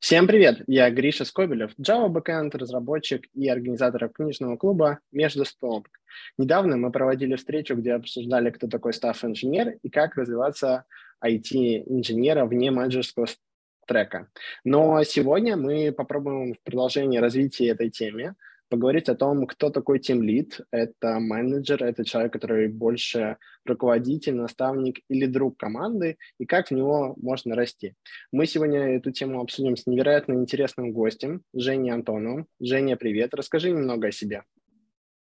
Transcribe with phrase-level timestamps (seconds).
[0.00, 0.62] Всем привет!
[0.66, 5.88] Я Гриша Скобелев, Java Backend, разработчик и организатор книжного клуба «Между столб».
[6.38, 10.86] Недавно мы проводили встречу, где обсуждали, кто такой стафф-инженер и как развиваться
[11.22, 13.26] IT-инженера вне менеджерского
[13.86, 14.28] трека.
[14.64, 18.36] Но сегодня мы попробуем в продолжении развития этой темы
[18.70, 20.64] поговорить о том, кто такой Team Lead.
[20.70, 23.36] Это менеджер, это человек, который больше
[23.66, 27.94] руководитель, наставник или друг команды, и как в него можно расти.
[28.32, 32.46] Мы сегодня эту тему обсудим с невероятно интересным гостем, Женей Антоновым.
[32.60, 33.34] Женя, привет.
[33.34, 34.44] Расскажи немного о себе.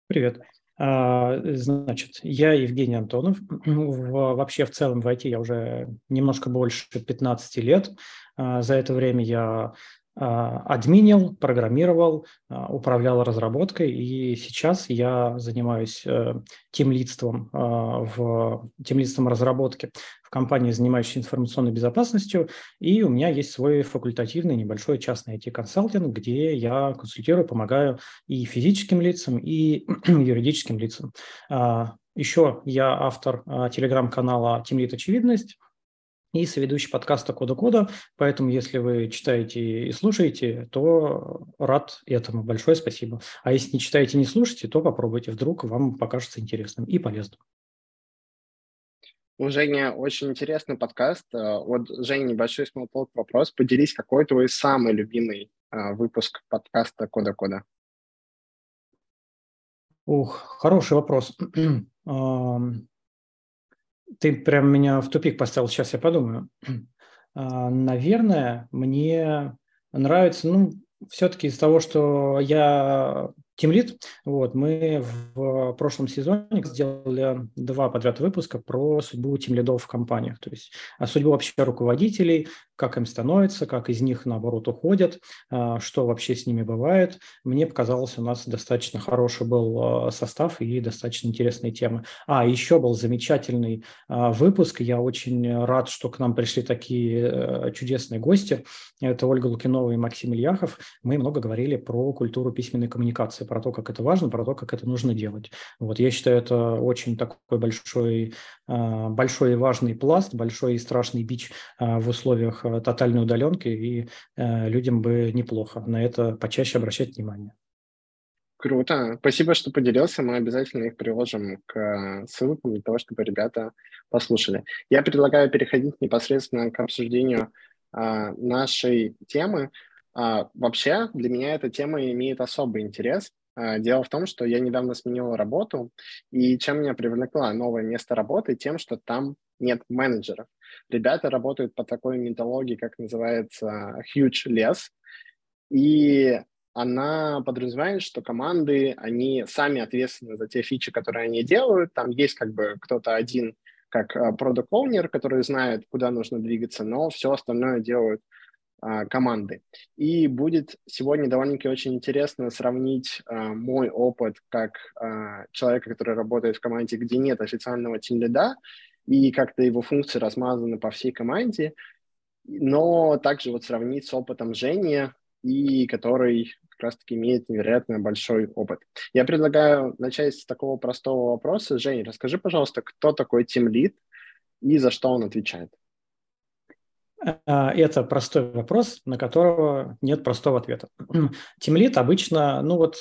[0.08, 0.40] Привет.
[0.78, 3.38] А, значит, я Евгений Антонов.
[3.66, 7.92] Вообще в целом в IT я уже немножко больше 15 лет.
[8.36, 9.74] А, за это время я
[10.16, 16.34] админил, программировал, а, управлял разработкой, и сейчас я занимаюсь э,
[16.72, 19.90] тимлидством а, в тимлидством разработки
[20.22, 26.56] в компании, занимающейся информационной безопасностью, и у меня есть свой факультативный небольшой частный IT-консалтинг, где
[26.56, 31.14] я консультирую, помогаю и физическим лицам, и юридическим лицам.
[32.14, 34.94] Еще я автор телеграм-канала «Тимлит.
[34.94, 35.58] Очевидность»,
[36.34, 37.90] и соведущий подкаста «Кода Кода».
[38.16, 42.44] Поэтому, если вы читаете и слушаете, то рад этому.
[42.44, 43.22] Большое спасибо.
[43.44, 45.32] А если не читаете и не слушаете, то попробуйте.
[45.32, 47.40] Вдруг вам покажется интересным и полезным.
[49.38, 51.26] У Жени очень интересный подкаст.
[51.34, 53.52] Э, вот, Женя, небольшой смолток вопрос.
[53.52, 57.64] Поделись, какой твой самый любимый э, выпуск подкаста «Кода Кода»?
[60.06, 61.36] Ух, хороший вопрос.
[64.20, 66.50] Ты прям меня в тупик поставил, сейчас я подумаю.
[67.34, 69.56] А, наверное, мне
[69.94, 70.72] нравится, ну,
[71.10, 73.30] все-таки из того, что я
[73.62, 75.04] Тимлит, вот, мы
[75.36, 81.06] в прошлом сезоне сделали два подряд выпуска про судьбу тимлидов в компаниях, то есть о
[81.06, 82.48] судьбу вообще руководителей,
[82.82, 85.20] как им становится, как из них, наоборот, уходят,
[85.52, 87.20] а, что вообще с ними бывает.
[87.44, 92.06] Мне показалось, у нас достаточно хороший был а, состав и достаточно интересные темы.
[92.26, 94.82] А, еще был замечательный а, выпуск.
[94.82, 98.66] Я очень рад, что к нам пришли такие э, чудесные гости.
[99.00, 100.80] Это Ольга Лукинова и Максим Ильяхов.
[101.04, 104.74] Мы много говорили про культуру письменной коммуникации, про то, как это важно, про то, как
[104.74, 105.52] это нужно делать.
[105.78, 108.34] Вот я считаю, это очень такой большой,
[108.66, 114.08] большой и важный пласт, большой и страшный бич в условиях тотальной удаленки, и
[114.38, 117.52] людям бы неплохо на это почаще обращать внимание.
[118.62, 119.18] Круто.
[119.20, 120.22] Спасибо, что поделился.
[120.22, 123.72] Мы обязательно их приложим к ссылкам для того, чтобы ребята
[124.10, 124.64] послушали.
[124.88, 127.52] Я предлагаю переходить непосредственно к обсуждению
[127.92, 129.72] а, нашей темы.
[130.14, 133.32] А, вообще, для меня эта тема имеет особый интерес.
[133.56, 135.92] А, дело в том, что я недавно сменил работу,
[136.32, 138.56] и чем меня привлекло новое место работы?
[138.56, 140.48] Тем, что там нет менеджеров.
[140.90, 144.90] Ребята работают по такой методологии, как называется huge less,
[145.70, 146.40] и
[146.74, 151.94] она подразумевает, что команды, они сами ответственны за те фичи, которые они делают.
[151.94, 153.56] Там есть как бы кто-то один,
[153.90, 158.22] как product owner, который знает, куда нужно двигаться, но все остальное делают
[159.10, 159.62] команды.
[159.96, 166.58] И будет сегодня довольно-таки очень интересно сравнить а, мой опыт как а, человека, который работает
[166.58, 168.56] в команде, где нет официального тимлида,
[169.06, 171.74] и как-то его функции размазаны по всей команде,
[172.46, 175.10] но также вот сравнить с опытом Жени,
[175.44, 178.80] и который как раз-таки имеет невероятно большой опыт.
[179.14, 181.78] Я предлагаю начать с такого простого вопроса.
[181.78, 183.94] Женя, расскажи, пожалуйста, кто такой Lead
[184.62, 185.72] и за что он отвечает?
[187.46, 190.88] А, это простой вопрос, на которого нет простого ответа.
[191.60, 192.98] Тимлит обычно, ну вот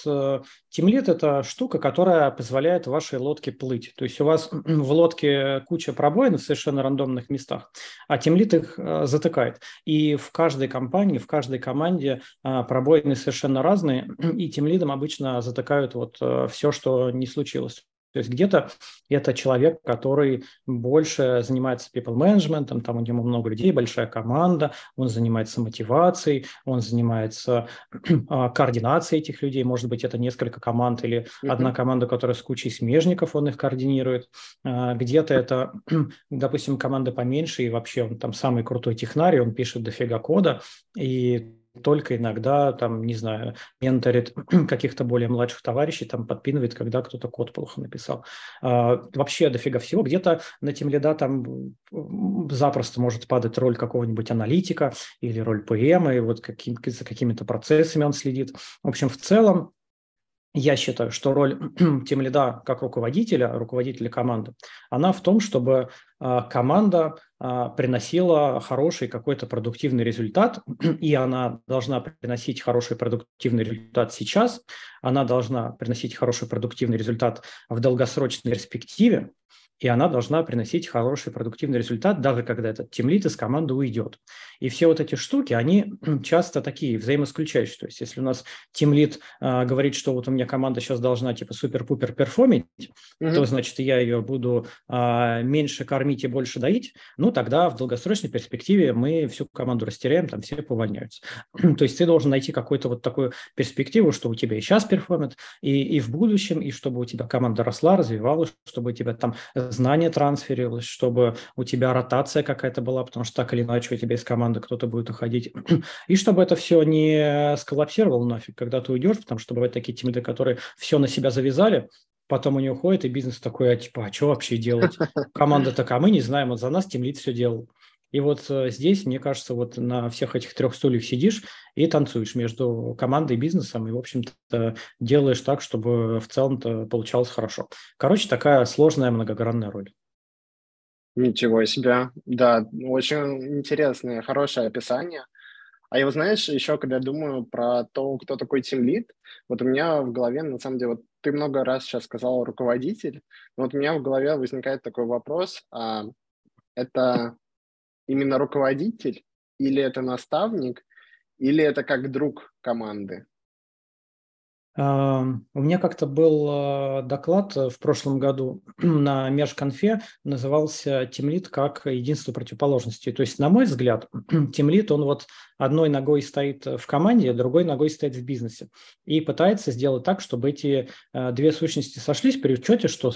[0.69, 3.93] тимлит– это штука, которая позволяет вашей лодке плыть.
[3.97, 7.73] То есть у вас в лодке куча пробоин в совершенно рандомных местах,
[8.09, 9.61] а тимлит их а, затыкает.
[9.85, 15.95] И в каждой компании, в каждой команде а, пробоины совершенно разные, и тимлидом обычно затыкают
[15.95, 16.19] вот
[16.51, 17.85] все, что не случилось.
[18.13, 18.71] То есть где-то
[19.09, 25.09] это человек, который больше занимается people management, там у него много людей, большая команда, он
[25.09, 27.69] занимается мотивацией, он занимается
[28.29, 32.71] а, координацией этих людей, может быть, это несколько команд или одна команда, которая с кучей
[32.71, 34.29] смежников, он их координирует.
[34.65, 35.73] А, где-то это,
[36.31, 40.61] допустим, команда поменьше, и вообще он там самый крутой технарий, он пишет дофига кода,
[40.97, 44.35] и только иногда, там, не знаю, менторит
[44.69, 48.25] каких-то более младших товарищей, там, подпинывает, когда кто-то код плохо написал.
[48.63, 50.03] А, вообще дофига всего.
[50.03, 51.75] Где-то на тем лида там
[52.51, 58.05] запросто может падать роль какого-нибудь аналитика или роль ПМ, и вот каким, за какими-то процессами
[58.05, 58.53] он следит.
[58.83, 59.73] В общем, в целом,
[60.53, 61.59] я считаю, что роль
[62.07, 64.55] тем лида как руководителя, руководителя команды,
[64.91, 70.61] она в том, чтобы команда а, приносила хороший какой-то продуктивный результат,
[71.01, 74.63] и она должна приносить хороший продуктивный результат сейчас,
[75.01, 79.31] она должна приносить хороший продуктивный результат в долгосрочной перспективе,
[79.81, 84.19] и она должна приносить хороший продуктивный результат, даже когда этот тимлит из команды уйдет.
[84.61, 87.79] И все вот эти штуки, они часто такие взаимоисключающие.
[87.79, 91.33] То есть если у нас тимлид э, говорит, что вот у меня команда сейчас должна
[91.33, 93.35] типа супер-пупер перформить, mm-hmm.
[93.35, 98.29] то значит я ее буду э, меньше кормить и больше доить, ну тогда в долгосрочной
[98.29, 101.23] перспективе мы всю команду растеряем, там все поувольняются.
[101.57, 105.37] то есть ты должен найти какую-то вот такую перспективу, что у тебя и сейчас перформит,
[105.63, 109.35] и, и в будущем, и чтобы у тебя команда росла, развивалась, чтобы у тебя там
[109.71, 114.17] знание трансферилось, чтобы у тебя ротация какая-то была, потому что так или иначе у тебя
[114.17, 115.53] из команды кто-то будет уходить.
[116.09, 120.21] И чтобы это все не сколлапсировало нафиг, когда ты уйдешь, потому что бывают такие тимлиды,
[120.21, 121.89] которые все на себя завязали,
[122.27, 124.97] потом они уходят, и бизнес такой, а типа, а что вообще делать?
[125.35, 127.69] Команда такая, а мы не знаем, вот за нас тимлид все делал.
[128.13, 131.43] И вот э, здесь, мне кажется, вот на всех этих трех стульях сидишь
[131.75, 137.29] и танцуешь между командой и бизнесом, и, в общем-то, делаешь так, чтобы в целом-то получалось
[137.29, 137.69] хорошо.
[137.97, 139.93] Короче, такая сложная многогранная роль.
[141.17, 142.11] Ничего себе.
[142.25, 145.25] Да, очень интересное, хорошее описание.
[145.91, 149.11] А я, знаешь, еще когда думаю про то, кто такой тимлид,
[149.49, 153.23] вот у меня в голове, на самом деле, вот ты много раз сейчас сказал руководитель,
[153.57, 156.05] но вот у меня в голове возникает такой вопрос, а
[156.77, 157.37] это
[158.11, 159.23] именно руководитель,
[159.59, 160.85] или это наставник,
[161.39, 163.27] или это как друг команды?
[164.77, 165.25] А,
[165.55, 172.33] у меня как-то был а, доклад в прошлом году на межконфе, назывался «Тимлит как единство
[172.33, 173.13] противоположностей».
[173.13, 174.09] То есть, на мой взгляд,
[174.53, 178.69] Тимлит, он вот одной ногой стоит в команде, другой ногой стоит в бизнесе
[179.05, 183.13] и пытается сделать так, чтобы эти а, две сущности сошлись при учете, что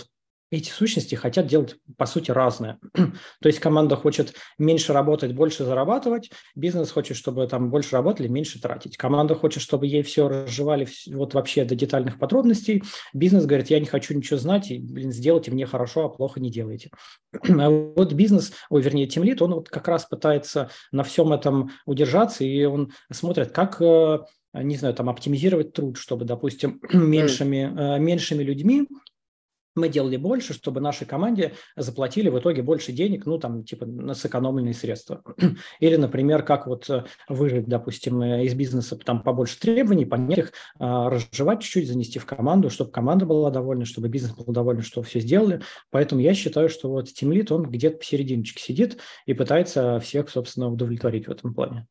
[0.51, 2.79] эти сущности хотят делать, по сути, разное.
[2.95, 8.61] То есть команда хочет меньше работать, больше зарабатывать, бизнес хочет, чтобы там больше работали, меньше
[8.61, 8.97] тратить.
[8.97, 12.83] Команда хочет, чтобы ей все разжевали вот вообще до детальных подробностей.
[13.13, 16.51] Бизнес говорит, я не хочу ничего знать, и, блин, сделайте мне хорошо, а плохо не
[16.51, 16.91] делайте.
[17.65, 22.45] А вот бизнес, ой, вернее, темлит, он вот как раз пытается на всем этом удержаться,
[22.45, 24.19] и он смотрит, как э,
[24.55, 28.87] не знаю, там оптимизировать труд, чтобы, допустим, меньшими, э, меньшими людьми
[29.75, 34.15] мы делали больше, чтобы нашей команде заплатили в итоге больше денег, ну, там, типа, на
[34.15, 35.23] сэкономленные средства.
[35.81, 40.53] Или, например, как вот э, выжить, допустим, э, из бизнеса там побольше требований, понять их,
[40.79, 45.03] а, разжевать чуть-чуть, занести в команду, чтобы команда была довольна, чтобы бизнес был доволен, что
[45.03, 45.61] все сделали.
[45.91, 50.71] Поэтому я считаю, что вот Team Lead, он где-то посерединочке сидит и пытается всех, собственно,
[50.71, 51.87] удовлетворить в этом плане.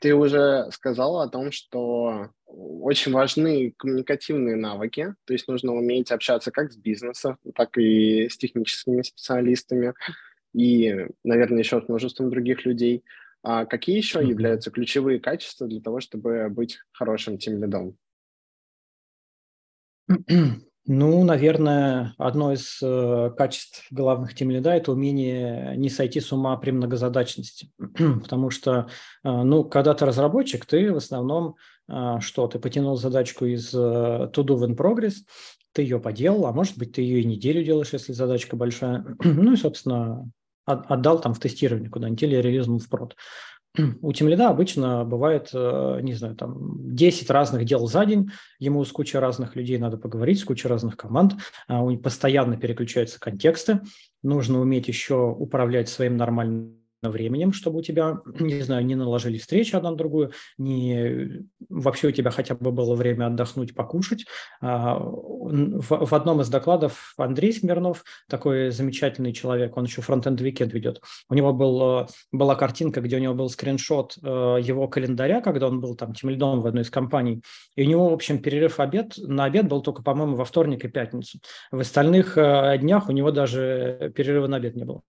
[0.00, 6.50] Ты уже сказала о том, что очень важны коммуникативные навыки, то есть нужно уметь общаться
[6.50, 9.92] как с бизнесом, так и с техническими специалистами
[10.54, 13.04] и, наверное, еще с множеством других людей.
[13.42, 17.96] А какие еще являются ключевые качества для того, чтобы быть хорошим тим-лидом?
[20.86, 26.70] Ну, наверное, одно из э, качеств главных тимлида– это умение не сойти с ума при
[26.70, 27.70] многозадачности.
[27.96, 28.88] Потому что,
[29.22, 31.56] э, ну, когда ты разработчик, ты в основном
[31.88, 32.46] э, что?
[32.48, 35.16] Ты потянул задачку из э, to do in progress,
[35.72, 39.04] ты ее поделал, а может быть, ты ее и неделю делаешь, если задачка большая.
[39.22, 40.30] ну и, собственно,
[40.64, 43.16] отдал там в тестирование куда-нибудь или релизнул в прод.
[44.02, 48.92] У тимлида обычно бывает, э, не знаю, там 10 разных дел за день, ему с
[48.92, 51.34] кучей разных людей надо поговорить, с кучей разных команд,
[51.68, 53.80] а постоянно переключаются контексты,
[54.22, 59.74] нужно уметь еще управлять своим нормальным временем, чтобы у тебя, не знаю, не наложили встречи
[59.74, 64.26] одна на другую, и вообще у тебя хотя бы было время отдохнуть, покушать.
[64.60, 71.00] А, в, одном из докладов Андрей Смирнов, такой замечательный человек, он еще Frontend Weekend ведет,
[71.28, 74.26] у него был, была картинка, где у него был скриншот э,
[74.62, 77.42] его календаря, когда он был там тимлидом в одной из компаний,
[77.76, 80.88] и у него, в общем, перерыв обед, на обед был только, по-моему, во вторник и
[80.88, 81.38] пятницу.
[81.70, 85.02] В остальных э, днях у него даже перерыва на обед не было.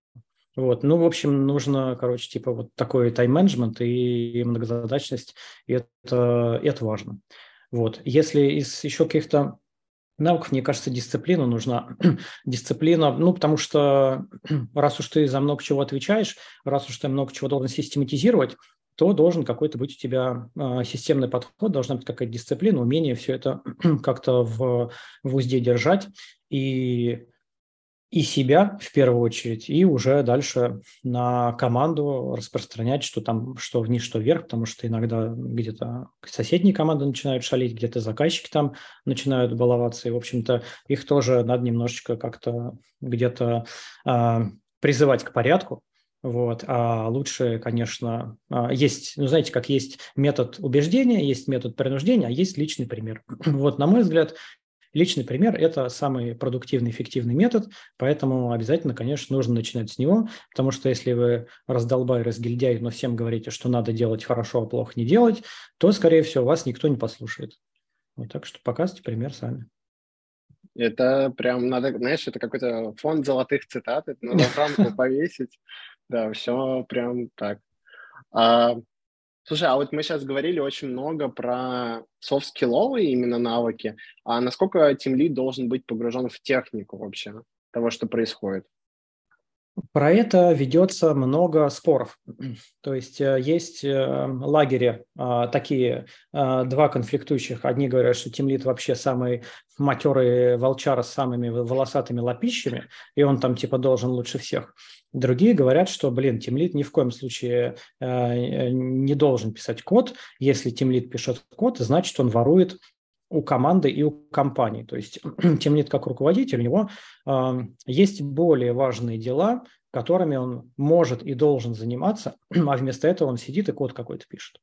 [0.56, 6.86] Вот, ну, в общем, нужно, короче, типа вот такой тайм-менеджмент и многозадачность, и это, это
[6.86, 7.20] важно.
[7.72, 9.58] Вот, если из еще каких-то
[10.18, 11.96] навыков, мне кажется, дисциплина нужна.
[12.46, 14.26] дисциплина, ну, потому что
[14.76, 18.56] раз уж ты за много чего отвечаешь, раз уж ты много чего должен систематизировать,
[18.96, 23.34] то должен какой-то быть у тебя э, системный подход, должна быть какая-то дисциплина, умение все
[23.34, 23.62] это
[24.04, 24.92] как-то в,
[25.24, 26.08] в узде держать.
[26.50, 27.26] И
[28.12, 34.04] и себя в первую очередь, и уже дальше на команду распространять, что там, что вниз,
[34.04, 38.74] что вверх, потому что иногда где-то соседние команды начинают шалить, где-то заказчики там
[39.06, 43.66] начинают баловаться, и, в общем-то, их тоже надо немножечко как-то где-то
[44.06, 44.40] э,
[44.82, 45.82] призывать к порядку,
[46.24, 46.64] вот.
[46.68, 52.32] А лучше, конечно, а, есть, ну, знаете, как есть метод убеждения, есть метод принуждения, а
[52.32, 53.24] есть личный пример.
[53.46, 54.36] Вот, на мой взгляд,
[54.94, 57.68] Личный пример– это самый продуктивный, эффективный метод,
[57.98, 63.16] поэтому обязательно, конечно, нужно начинать с него, потому что если вы раздолбай, разгильдяй, но всем
[63.16, 65.44] говорите, что надо делать хорошо, а плохо не делать,
[65.78, 67.54] то, скорее всего, вас никто не послушает.
[68.18, 69.68] Вот так что показывайте пример сами.
[70.76, 75.60] Это прям надо, знаешь, это какой-то фонд золотых цитат, это надо рамку повесить.
[76.10, 77.60] Да, все прям так.
[78.32, 78.76] А,
[79.44, 85.34] Слушай, а вот мы сейчас говорили очень много про софт-скилловые именно навыки, а насколько тимлид
[85.34, 88.66] должен быть погружен в технику вообще того, что происходит?
[89.94, 92.20] Про это ведется много споров.
[92.82, 97.64] То есть э, есть э, лагеря а, такие а, два конфликтующих.
[97.64, 99.44] Одни говорят, что Тимлит вообще самый
[99.78, 104.76] матерый волчара с самыми волосатыми лапищами, и он там типа должен лучше всех.
[105.14, 110.14] Другие говорят, что, блин, Тимлит ни в коем случае э, не должен писать код.
[110.40, 112.78] Если Тимлит пишет код, значит, он ворует
[113.32, 114.84] у команды и у компании.
[114.84, 115.20] То есть
[115.60, 116.90] Тимлит как руководитель, у него
[117.26, 123.38] э, есть более важные дела, которыми он может и должен заниматься, а вместо этого он
[123.38, 124.60] сидит и код какой-то пишет.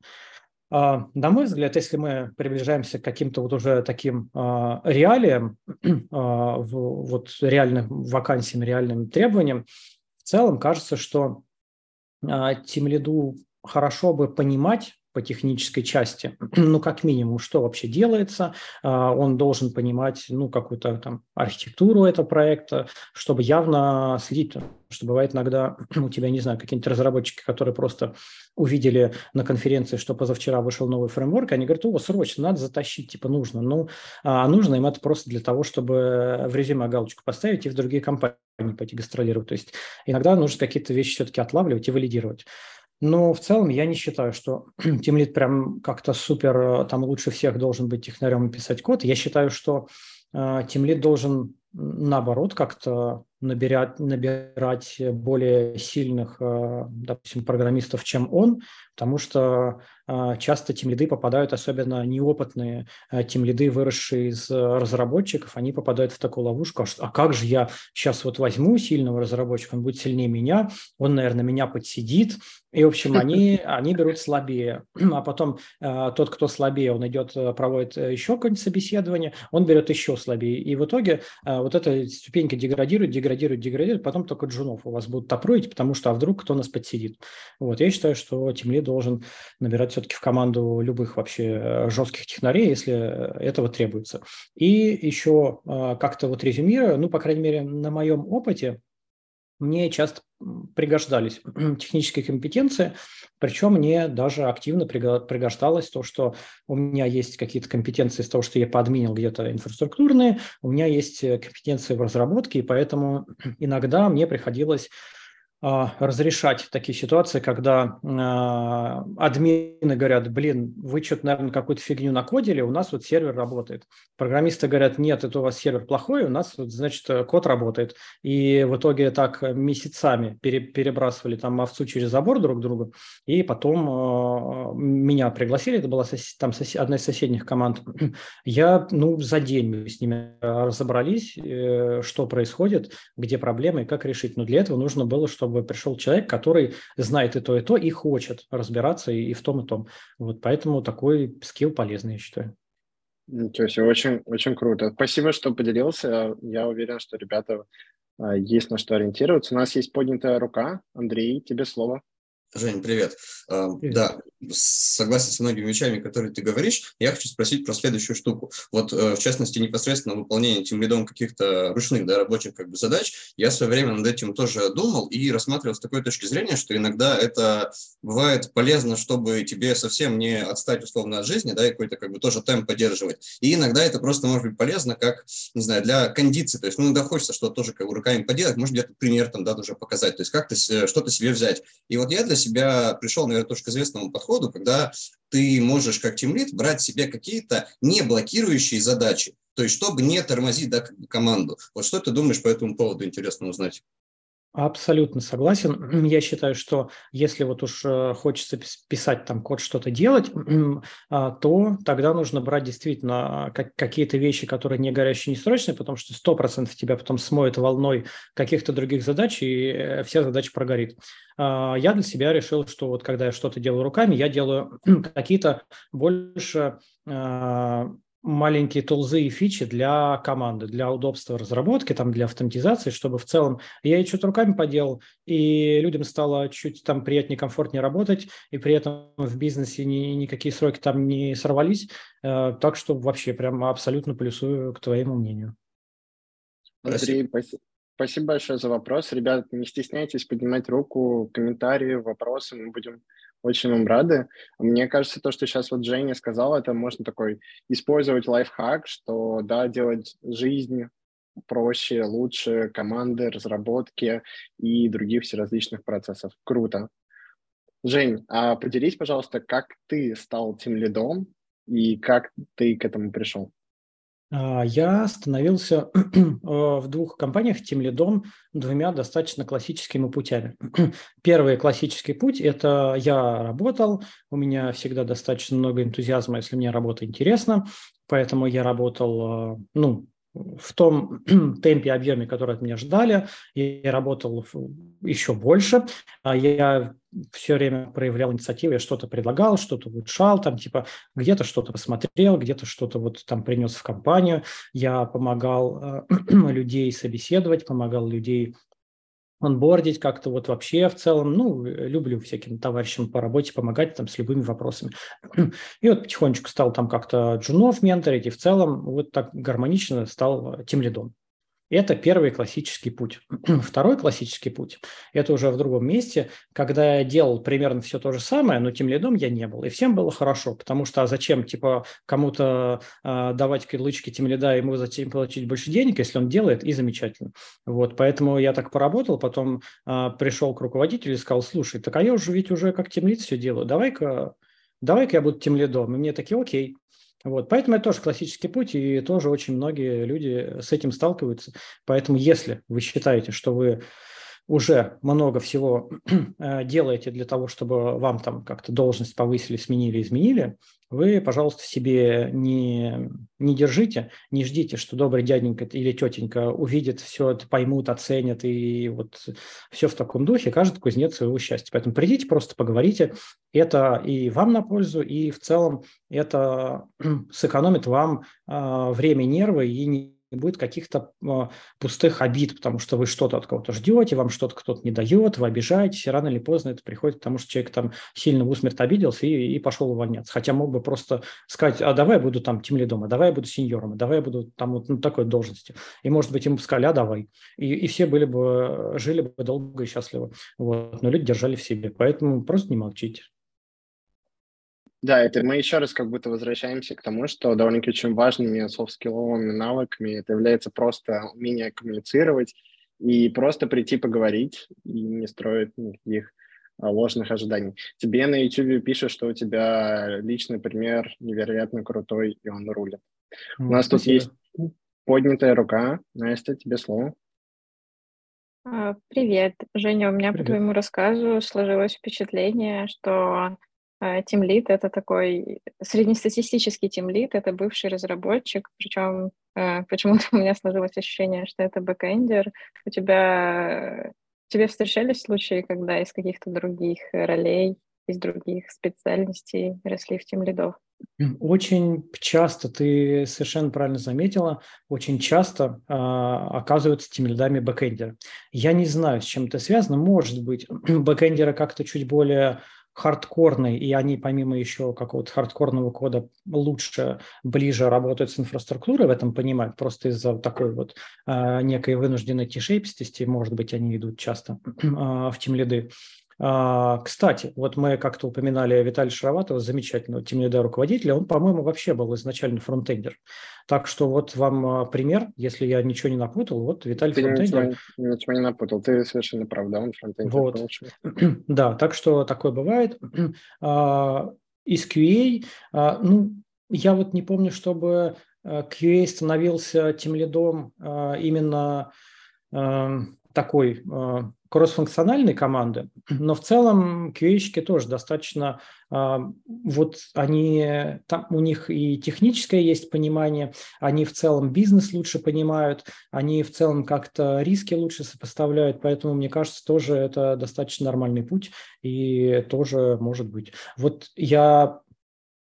[0.71, 6.63] Uh, на мой взгляд, если мы приближаемся к каким-то вот уже таким uh, реалиям, uh,
[6.63, 9.65] вот реальным вакансиям, реальным требованиям,
[10.19, 11.43] в целом кажется, что
[12.21, 19.13] тем лиду хорошо бы понимать, по технической части, ну, как минимум, что вообще делается, а,
[19.13, 24.55] он должен понимать, ну, какую-то там архитектуру этого проекта, чтобы явно следить,
[24.91, 28.15] что бывает иногда у тебя, не знаю, какие-нибудь разработчики, которые просто
[28.57, 33.29] увидели на конференции, что позавчера вышел новый фреймворк, они говорят, о, срочно, надо затащить, типа,
[33.29, 33.63] нужно.
[33.63, 33.89] Ну,
[34.25, 38.03] а нужно им это просто для того, чтобы в резюме галочку поставить и в другие
[38.03, 38.37] компании
[38.77, 39.49] пойти гастролировать.
[39.49, 39.73] То есть
[40.07, 42.45] иногда нужно какие-то вещи все-таки отлавливать и валидировать.
[43.01, 47.59] Но в целом я не считаю, что Тимлит прям как-то супер, э, там лучше всех
[47.59, 49.05] должен быть технарем и писать код.
[49.05, 49.89] Я считаю, что
[50.33, 58.63] э, Тимлит должен наоборот как-то набирать, набирать более сильных, э, допустим, программистов, чем он,
[58.97, 66.13] потому что э, часто тимлиды попадают, особенно неопытные э, тимлиды, выросшие из разработчиков, они попадают
[66.13, 69.99] в такую ловушку, а, а как же я сейчас вот возьму сильного разработчика, он будет
[69.99, 70.69] сильнее меня,
[70.99, 72.35] он, наверное, меня подсидит,
[72.73, 77.97] и, в общем, они, они берут слабее, а потом тот, кто слабее, он идет, проводит
[77.97, 83.28] еще какое-нибудь собеседование, он берет еще слабее, и в итоге вот эта ступенька деградирует, деградирует,
[83.29, 86.69] деградирует, деградирует, потом только джунов у вас будут топруить, потому что а вдруг кто нас
[86.69, 87.19] подсидит.
[87.61, 89.25] Вот, я считаю, что Тимли должен
[89.61, 92.95] набирать все-таки в команду любых вообще э, жестких технарей, если
[93.41, 94.23] этого требуется.
[94.55, 98.81] И еще а, как-то вот резюмируя, ну, по крайней мере, на моем опыте,
[99.59, 100.23] мне часто
[100.75, 101.41] пригождались
[101.79, 102.93] технические компетенции,
[103.39, 106.35] причем мне даже активно пригождалось то, что
[106.67, 111.23] у меня есть какие-то компетенции из того, что я подменил где-то инфраструктурные, у меня есть
[111.25, 113.27] э, компетенции в разработке, и поэтому
[113.59, 114.91] иногда мне приходилось
[115.61, 122.71] разрешать такие ситуации, когда э, админы говорят, блин, вы что-то, наверное, какую-то фигню накодили, у
[122.71, 123.85] нас вот сервер работает.
[124.17, 127.97] Программисты говорят, нет, это у вас сервер плохой, у нас, вот, значит, код работает.
[128.23, 132.93] И в итоге так месяцами пере, перебрасывали там овцу через забор друг другу,
[133.27, 137.83] и потом э, меня пригласили, это была сос, там сос, одна из соседних команд.
[138.45, 144.05] Я, ну, за день мы с ними разобрались, э, что происходит, где проблемы и как
[144.05, 144.37] решить.
[144.37, 147.77] Но для этого нужно было, чтобы чтобы пришел человек, который знает и то, и то,
[147.77, 149.89] и хочет разбираться и, и в том, и том.
[150.19, 152.55] Вот поэтому такой скилл полезный, я считаю.
[153.27, 154.91] Ничего себе, очень, очень круто.
[154.91, 156.35] Спасибо, что поделился.
[156.43, 157.65] Я уверен, что ребята
[158.19, 159.55] а, есть на что ориентироваться.
[159.55, 160.81] У нас есть поднятая рука.
[160.95, 162.03] Андрей, тебе слово.
[162.55, 163.17] Жень, привет.
[163.49, 163.95] привет.
[163.95, 164.19] Да,
[164.51, 166.95] согласен с многими вещами, которые ты говоришь.
[166.99, 168.53] Я хочу спросить про следующую штуку.
[168.73, 173.33] Вот, э, в частности, непосредственно выполнение тем лидом каких-то ручных, да, рабочих как бы задач.
[173.37, 176.77] Я в свое время над этим тоже думал и рассматривал с такой точки зрения, что
[176.77, 181.97] иногда это бывает полезно, чтобы тебе совсем не отстать условно от жизни, да, и какой-то
[181.97, 183.39] как бы тоже темп поддерживать.
[183.41, 186.59] И иногда это просто может быть полезно, как, не знаю, для кондиции.
[186.59, 189.45] То есть, ну, иногда хочется что-то тоже как бы руками поделать, может где-то пример там,
[189.45, 190.17] да, тоже показать.
[190.17, 191.63] То есть, как-то что-то себе взять.
[191.89, 194.93] И вот я для себя пришел, наверное, тоже к известному подходу, когда
[195.31, 199.35] ты можешь как тимлит брать себе какие-то не блокирующие задачи.
[199.55, 201.59] То есть, чтобы не тормозить да, команду.
[201.75, 203.83] Вот что ты думаешь по этому поводу, интересно узнать?
[204.59, 206.05] Абсолютно согласен.
[206.05, 210.33] Я считаю, что если вот уж э, хочется писать там код, что-то делать,
[211.11, 216.13] а, то тогда нужно брать действительно какие-то вещи, которые не горящие, не срочные, потому что
[216.13, 220.99] 100% тебя потом смоет волной каких-то других задач, и э, вся задача прогорит.
[221.37, 224.81] А, я для себя решил, что вот когда я что-то делаю руками, я делаю
[225.15, 225.63] какие-то
[225.93, 233.19] больше а, маленькие тулзы и фичи для команды, для удобства разработки, там, для автоматизации, чтобы
[233.19, 238.29] в целом я и что-то руками поделал, и людям стало чуть там приятнее, комфортнее работать,
[238.51, 241.89] и при этом в бизнесе ни, никакие сроки там не сорвались.
[242.23, 245.55] Э, так что вообще прям абсолютно плюсую к твоему мнению.
[246.83, 247.61] Андрей, спасибо.
[247.99, 249.13] Спасибо большое за вопрос.
[249.13, 252.55] Ребят, не стесняйтесь поднимать руку, комментарии, вопросы.
[252.55, 253.03] Мы будем
[253.43, 254.29] очень вам рады.
[254.59, 259.69] Мне кажется, то, что сейчас вот Женя сказала, это можно такой использовать лайфхак, что, да,
[259.69, 260.89] делать жизнь
[261.47, 264.23] проще, лучше, команды, разработки
[264.59, 266.33] и других всеразличных процессов.
[266.45, 266.89] Круто.
[267.85, 271.29] Жень, а поделись, пожалуйста, как ты стал тем лидом
[271.67, 273.53] и как ты к этому пришел?
[274.31, 275.91] А, я становился
[276.43, 280.57] в двух компаниях тем лидом двумя достаточно классическими путями.
[281.23, 287.05] Первый классический путь– это я работал, у меня всегда достаточно много энтузиазма, если мне работа
[287.05, 287.67] интересна,
[288.07, 291.25] поэтому я работал, а, ну, в том
[291.63, 293.29] темпе, объеме, который от меня ждали.
[293.55, 294.47] Я работал
[295.03, 295.85] еще больше.
[296.23, 296.95] А я
[297.33, 302.67] все время проявлял инициативу, я что-то предлагал, что-то улучшал, там типа где-то что-то посмотрел, где-то
[302.67, 304.43] что-то вот там принес в компанию.
[304.73, 308.55] Я помогал э, людей собеседовать, помогал людей
[309.41, 314.19] онбордить как-то вот вообще в целом, ну, люблю всяким товарищам по работе помогать там с
[314.19, 314.93] любыми вопросами.
[315.81, 320.65] И вот потихонечку стал там как-то джунов менторить, и в целом вот так гармонично стал
[320.65, 321.15] тем лидом.
[321.71, 323.21] Это первый классический путь.
[323.63, 324.81] Второй классический путь–
[325.13, 328.89] это уже в другом месте, когда я делал примерно все то же самое, но тем
[328.89, 329.65] лидом я не был.
[329.65, 334.57] И всем было хорошо, потому что а зачем типа кому-то э, давать кирлычки тем лида,
[334.57, 337.33] ему затем получить больше денег, если он делает, и замечательно.
[337.67, 342.03] Вот, поэтому я так поработал, потом э, пришел к руководителю и сказал, слушай, так а
[342.03, 344.35] я уже ведь уже как тем лид все делаю, давай-ка
[344.81, 345.95] давай-ка я буду тем лидом.
[345.95, 346.77] И мне такие, окей,
[347.25, 351.53] вот, поэтому это тоже классический путь, и тоже очень многие люди с этим сталкиваются.
[351.85, 353.83] Поэтому если вы считаете, что вы
[354.49, 355.91] уже много всего
[356.39, 360.57] э, делаете для того, чтобы вам там как-то должность повысили, сменили, изменили,
[360.91, 367.33] вы, пожалуйста, себе не, не держите, не ждите, что добрый дяденька или тетенька увидит все
[367.33, 369.29] это, поймут, оценят, и вот
[369.71, 371.69] все в таком духе, каждый кузнец своего счастья.
[371.73, 373.13] Поэтому придите, просто поговорите,
[373.53, 376.85] это и вам на пользу, и в целом это
[377.31, 383.07] сэкономит вам э, время, нервы и не будет каких-то а, пустых обид, потому что вы
[383.07, 386.71] что-то от кого-то ждете, вам что-то кто-то не дает, вы обижаетесь, и рано или поздно
[386.71, 390.33] это приходит к тому, что человек там сильно в усмерть обиделся и, и пошел увольняться.
[390.33, 393.35] Хотя мог бы просто сказать, а давай я буду там тем лидом, а давай я
[393.35, 395.75] буду сеньором, а давай я буду там вот ну, такой должности.
[396.03, 397.29] И, может быть, ему бы сказали, а давай.
[397.57, 400.31] И, и все были бы, жили бы долго и счастливо.
[400.59, 401.03] Вот.
[401.03, 401.91] Но люди держали в себе.
[401.91, 403.23] Поэтому просто не молчите.
[405.01, 409.53] Да, это мы еще раз как будто возвращаемся к тому, что довольно-таки очень важными софт-скилловыми
[409.53, 412.55] навыками это является просто умение коммуницировать
[412.99, 416.33] и просто прийти поговорить и не строить никаких
[416.79, 417.75] а, ложных ожиданий.
[417.97, 423.01] Тебе на YouTube пишут, что у тебя личный пример невероятно крутой, и он рулит.
[423.61, 424.21] Mm, у нас спасибо.
[424.21, 426.01] тут есть поднятая рука.
[426.15, 427.15] Настя, тебе слово.
[428.65, 430.11] А, привет, Женя.
[430.11, 430.47] У меня Привет.
[430.47, 433.57] по твоему рассказу сложилось впечатление, что
[434.27, 441.47] тимлид— это такой среднестатистический тимлид, это бывший разработчик, причем э, почему-то у меня сложилось ощущение,
[441.47, 442.53] что это бэкэндер.
[442.87, 444.13] У тебя
[444.49, 450.77] тебе встречались случаи, когда из каких-то других ролей, из других специальностей росли в тимлидов?
[451.41, 458.17] Очень часто, ты совершенно правильно заметила, очень часто э, оказываются тимлидами бэкэндеры.
[458.51, 459.97] Я не знаю, с чем это связано.
[459.97, 462.61] Может быть, бэкэндеры как-то чуть более
[462.99, 469.33] хардкорные, и они помимо еще какого-то хардкорного кода лучше, ближе работают с инфраструктурой, в этом
[469.33, 474.59] понимают, просто из-за такой вот э, некой вынужденной T-shape истости, может быть, они идут часто
[474.83, 475.91] э, в тимлиды.
[475.91, 482.15] А, кстати, вот мы как-то упоминали Виталия Шароватова, замечательного тимлида руководителя, он, по-моему, вообще был
[482.15, 483.19] изначально фронтендер.
[483.67, 487.67] Так что вот вам а, пример, если я ничего не напутал, вот Виталий ты фронтендер.
[487.67, 490.33] Ничего, ничего не напутал, ты совершенно прав, да, он фронтендер.
[490.33, 490.59] Вот.
[491.49, 492.99] Да, так что такое бывает.
[494.65, 496.33] Из QA, ну,
[496.71, 501.91] я вот не помню, чтобы QA становился тем лидом именно
[503.33, 503.83] такой
[504.49, 511.99] кроссфункциональной команды, но в целом QA-щики тоже достаточно, а, вот они, там у них и
[511.99, 518.05] техническое есть понимание, они в целом бизнес лучше понимают, они в целом как-то риски лучше
[518.05, 521.51] сопоставляют, поэтому, мне кажется, тоже это достаточно нормальный путь
[521.83, 523.53] и тоже может быть.
[523.77, 524.81] Вот я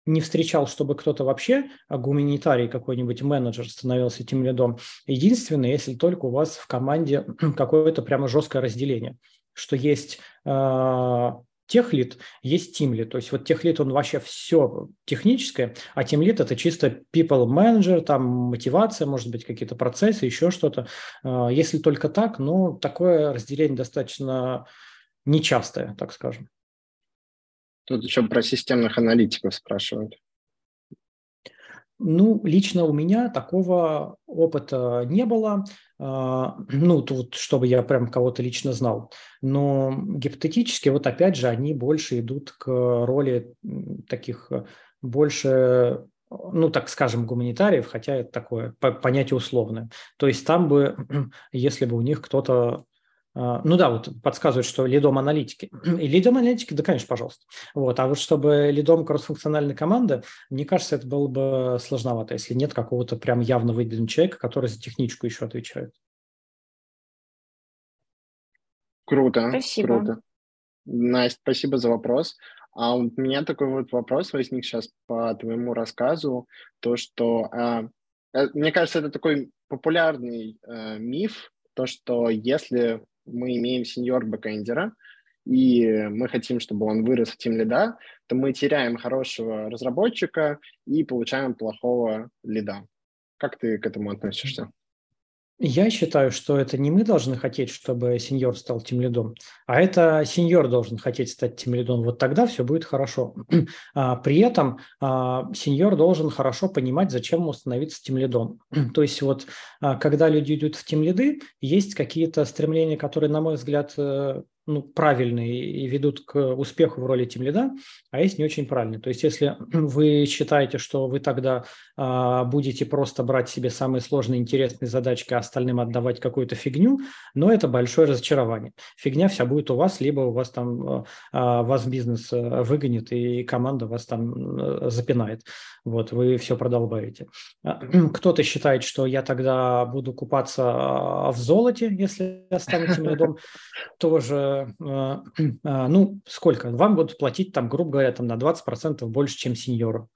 [0.05, 4.77] не встречал, чтобы кто-то вообще, а гуманитарий какой-нибудь менеджер становился тем лидом.
[5.07, 7.25] Единственное, если только у вас в команде
[7.57, 9.17] какое-то прямо жесткое разделение,
[9.53, 11.31] что есть э,
[11.67, 13.11] техлит, есть тимлит.
[13.11, 18.25] То есть вот техлит, он вообще все техническое, а тимлит– это чисто people manager, там
[18.25, 20.87] мотивация, может быть, какие-то процессы, еще что-то.
[21.23, 24.65] Э, если только так, ну, такое разделение достаточно
[25.25, 26.49] нечастое, так скажем.
[27.85, 30.15] Тут еще про системных аналитиков спрашивают.
[31.99, 35.63] Ну, лично у меня такого опыта не было,
[35.99, 39.11] а, ну, тут, чтобы я прям кого-то лично знал.
[39.41, 43.53] Но гипотетически, вот опять же, они больше идут к роли
[44.09, 44.51] таких
[45.01, 46.05] больше
[46.51, 49.89] ну, так скажем, гуманитариев, хотя это такое понятие условное.
[50.17, 50.97] То есть там бы,
[51.51, 52.85] если бы у них кто-то
[53.35, 55.71] ну да, вот подсказывают, что лидом аналитики.
[55.85, 57.45] И лидом аналитики, да, конечно, пожалуйста.
[57.73, 57.99] Вот.
[57.99, 63.15] А вот чтобы лидом кроссфункциональной команды, мне кажется, это было бы сложновато, если нет какого-то
[63.15, 65.93] прям явно выделенного человека, который за техничку еще отвечает.
[69.05, 69.97] Круто, спасибо.
[69.97, 70.21] круто.
[70.85, 72.37] Настя, спасибо за вопрос.
[72.73, 76.47] А у меня такой вот вопрос возник сейчас по твоему рассказу,
[76.79, 77.83] то, что, а,
[78.33, 84.93] э, мне кажется, это такой популярный э, миф, то, что если мы имеем сеньор бэкэндера,
[85.45, 91.03] и мы хотим, чтобы он вырос в тим лида, то мы теряем хорошего разработчика и
[91.03, 92.87] получаем плохого лида.
[93.37, 94.71] Как ты к этому относишься?
[95.59, 99.35] Я считаю, что это не мы должны хотеть, чтобы сеньор стал тем лидом,
[99.67, 102.01] а это сеньор должен хотеть стать тем лидом.
[102.03, 103.35] Вот тогда все будет хорошо.
[103.95, 108.59] А, при этом а, сеньор должен хорошо понимать, зачем ему становиться тем лидом.
[108.93, 109.45] То есть вот
[109.81, 114.41] а, когда люди идут в тем лиды, есть какие-то стремления, которые, на мой взгляд, э,
[114.65, 117.71] ну, правильные и ведут к успеху в роли тимлида,
[118.11, 118.99] а есть не очень правильные.
[118.99, 121.65] То есть если вы считаете, что вы тогда
[121.97, 126.99] а, будете просто брать себе самые сложные интересные задачки, а остальным отдавать какую-то фигню,
[127.33, 128.73] но это большое разочарование.
[128.97, 133.11] Фигня вся будет у вас, либо у вас там а, а вас бизнес э, выгонит
[133.11, 135.41] и команда вас там э, запинает.
[135.85, 137.27] Вот, вы все продолбаете.
[137.63, 137.79] А,
[138.13, 143.37] кто-то считает, что я тогда буду купаться а, в золоте, если я стану тимлидом,
[143.99, 146.71] тоже ну, сколько?
[146.71, 150.09] Вам будут платить, там, грубо говоря, там, на 20% больше, чем сеньору.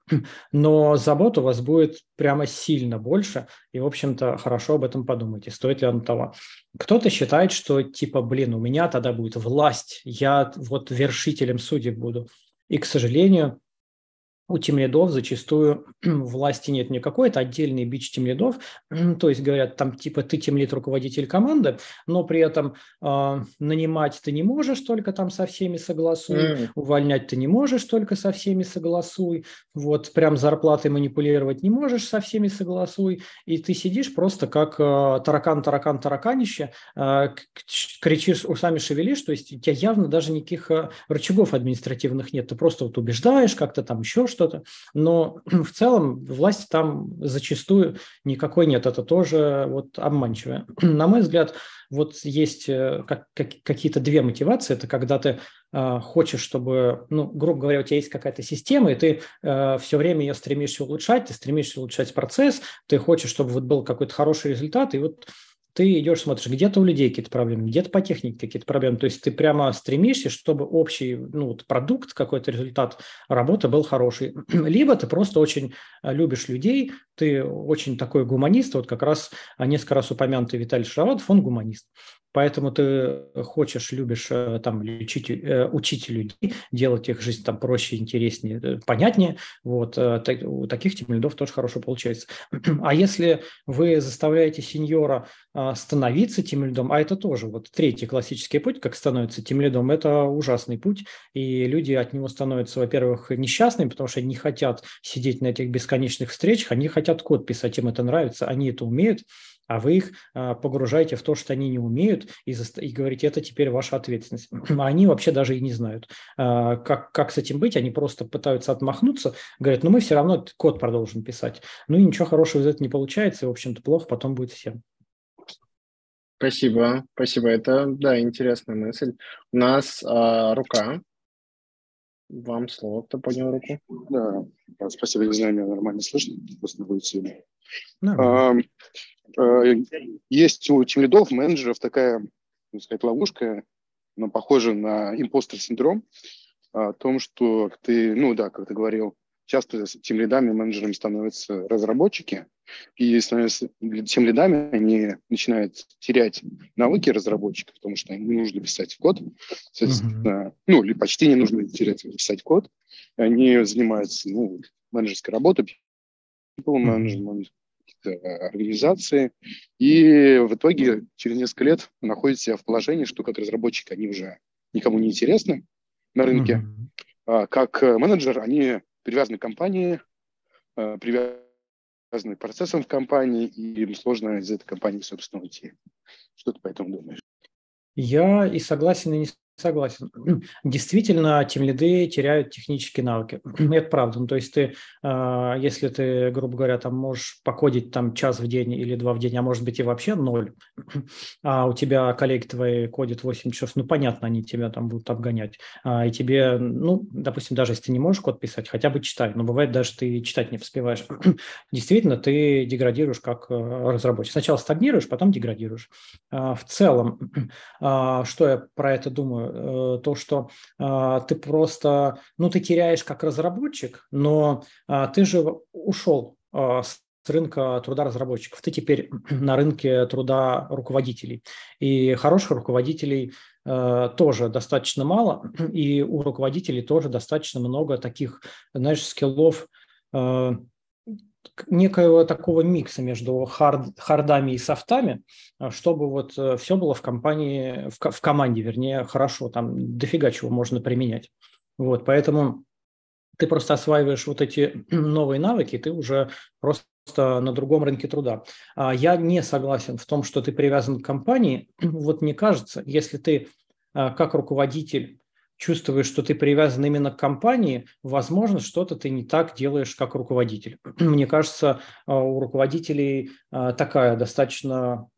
[0.52, 5.50] Но забот у вас будет прямо сильно больше, и, в общем-то, хорошо об этом подумайте,
[5.50, 6.34] стоит ли он того.
[6.78, 12.28] Кто-то считает, что, типа, блин, у меня тогда будет власть, я вот вершителем судеб буду.
[12.68, 13.60] И, к сожалению,
[14.48, 18.56] у тимлидов зачастую власти нет никакой, это отдельный бич тимлидов,
[19.20, 24.32] то есть говорят, там типа ты тимлид руководитель команды, но при этом э, нанимать ты
[24.32, 26.68] не можешь, только там со всеми согласуй, mm.
[26.74, 32.20] увольнять ты не можешь, только со всеми согласуй, вот прям зарплатой манипулировать не можешь, со
[32.20, 37.28] всеми согласуй, и ты сидишь просто как э, таракан, таракан, тараканище, э,
[38.00, 42.54] кричишь, усами шевелишь, то есть у тебя явно даже никаких э, рычагов административных нет, ты
[42.54, 44.62] просто вот убеждаешь как-то там еще что что-то.
[44.94, 48.86] Но в целом власти там зачастую никакой нет.
[48.86, 50.66] Это тоже вот обманчивое.
[50.80, 51.54] На мой взгляд,
[51.90, 54.74] вот есть э, как, как, какие-то две мотивации.
[54.74, 55.40] Это когда ты
[55.72, 59.96] э, хочешь, чтобы, ну, грубо говоря, у тебя есть какая-то система, и ты э, все
[59.96, 64.52] время ее стремишься улучшать, ты стремишься улучшать процесс, ты хочешь, чтобы вот был какой-то хороший
[64.52, 65.26] результат, и вот
[65.78, 68.96] ты идешь, смотришь, где-то у людей какие-то проблемы, где-то по технике какие-то проблемы.
[68.96, 74.34] То есть ты прямо стремишься, чтобы общий ну, вот продукт, какой-то результат работы был хороший.
[74.52, 79.94] Либо ты просто очень э, любишь людей, ты очень такой гуманист, вот как раз несколько
[79.94, 81.86] раз упомянутый Виталий Шароватов, он гуманист.
[82.32, 87.96] Поэтому ты хочешь, любишь э, там учить, э, учить людей, делать их жизнь там проще,
[87.96, 89.38] интереснее, э, понятнее.
[89.64, 92.26] Вот у таких тимлидов тоже хорошо получается.
[92.82, 95.28] А если вы заставляете сеньора
[95.74, 101.04] становиться тимлидом, а это тоже вот третий классический путь, как становится тимлидом, это ужасный путь,
[101.34, 105.70] и люди от него становятся, во-первых, несчастными, потому что они не хотят сидеть на этих
[105.70, 109.20] бесконечных встречах, они хотят код писать, им это нравится, они это умеют,
[109.68, 113.40] а вы их а, погружаете в то, что они не умеют, и, и говорите, это
[113.40, 114.48] теперь ваша ответственность.
[114.78, 117.76] А они вообще даже и не знают, а, как, как с этим быть.
[117.76, 121.62] Они просто пытаются отмахнуться, говорят, ну мы все равно код продолжим писать.
[121.86, 124.82] Ну и ничего хорошего из этого не получается, и, в общем-то, плохо потом будет всем.
[126.38, 127.48] Спасибо, спасибо.
[127.48, 129.16] Это, да, интересная мысль.
[129.52, 131.02] У нас а, рука.
[132.28, 133.80] Вам слово, кто поднял руку.
[134.08, 137.32] Да, спасибо, не знаю, меня нормально слышно, просто будет сильно.
[138.06, 138.54] А,
[139.36, 139.62] а,
[140.30, 142.24] есть у тимлидов, менеджеров такая,
[142.70, 143.64] так сказать, ловушка,
[144.14, 146.04] но похожа на импостер-синдром,
[146.72, 149.16] о том, что ты, ну да, как ты говорил,
[149.48, 152.46] часто тем лидами, менеджерами становятся разработчики,
[152.96, 153.70] и становятся
[154.06, 156.42] тем лидами, они начинают терять
[156.76, 159.20] навыки разработчиков, потому что им не нужно писать код,
[159.72, 160.52] соответственно, uh-huh.
[160.66, 162.70] ну, или почти не нужно терять, писать код,
[163.16, 164.60] они занимаются, ну,
[164.92, 165.80] менеджерской работой,
[166.60, 167.46] people management,
[168.04, 169.32] организации,
[169.78, 174.38] и в итоге через несколько лет находят себя в положении, что как разработчик они уже
[174.74, 175.64] никому не интересны
[176.14, 176.62] на рынке,
[177.26, 177.42] uh-huh.
[177.42, 180.02] а как менеджер они привязаны к компании,
[180.76, 185.72] э, привязаны к процессам в компании, и им сложно из этой компании, собственно, уйти.
[186.34, 187.20] Что ты по этому думаешь?
[187.94, 189.26] Я и согласен, и не
[189.58, 190.08] Согласен.
[190.64, 193.40] Действительно, тем лиды теряют технические навыки.
[193.58, 194.20] Это правда.
[194.20, 198.46] Ну, то есть ты, а, если ты, грубо говоря, там можешь покодить там час в
[198.46, 200.52] день или два в день, а может быть и вообще ноль,
[201.42, 205.58] а у тебя коллеги твои кодят 8 часов, ну, понятно, они тебя там будут обгонять.
[205.82, 209.32] А, и тебе, ну, допустим, даже если ты не можешь код писать, хотя бы читай.
[209.34, 211.04] Но бывает даже ты читать не успеваешь.
[211.72, 214.32] Действительно, ты деградируешь как э, разработчик.
[214.32, 215.90] Сначала стагнируешь, потом деградируешь.
[216.30, 217.18] А, в целом,
[217.80, 219.47] что я про это думаю?
[219.52, 225.44] Э, то, что а, ты просто, ну, ты теряешь как разработчик, но а, ты же
[225.72, 228.60] ушел а, с рынка труда разработчиков.
[228.60, 231.42] Ты теперь на рынке труда руководителей.
[231.78, 233.32] И хороших руководителей
[233.64, 238.40] э, тоже достаточно мало, и у руководителей тоже достаточно много таких,
[238.74, 239.66] знаешь, скиллов,
[240.12, 240.52] э,
[241.66, 245.22] некоего такого микса между хард, хардами и софтами,
[245.58, 250.30] а, чтобы вот э, все было в компании, в, в команде, вернее, хорошо, там дофига
[250.30, 251.30] чего можно применять.
[251.78, 252.64] Вот, поэтому
[253.38, 256.84] ты просто осваиваешь вот эти новые навыки, ты уже просто
[257.16, 258.42] на другом рынке труда.
[258.76, 261.70] А я не согласен в том, что ты привязан к компании.
[261.80, 263.48] Вот мне кажется, если ты
[263.94, 265.18] а, как руководитель
[265.58, 270.78] чувствуешь, что ты привязан именно к компании, возможно, что-то ты не так делаешь, как руководитель.
[270.98, 275.08] Мне кажется, а, у руководителей а, такая достаточно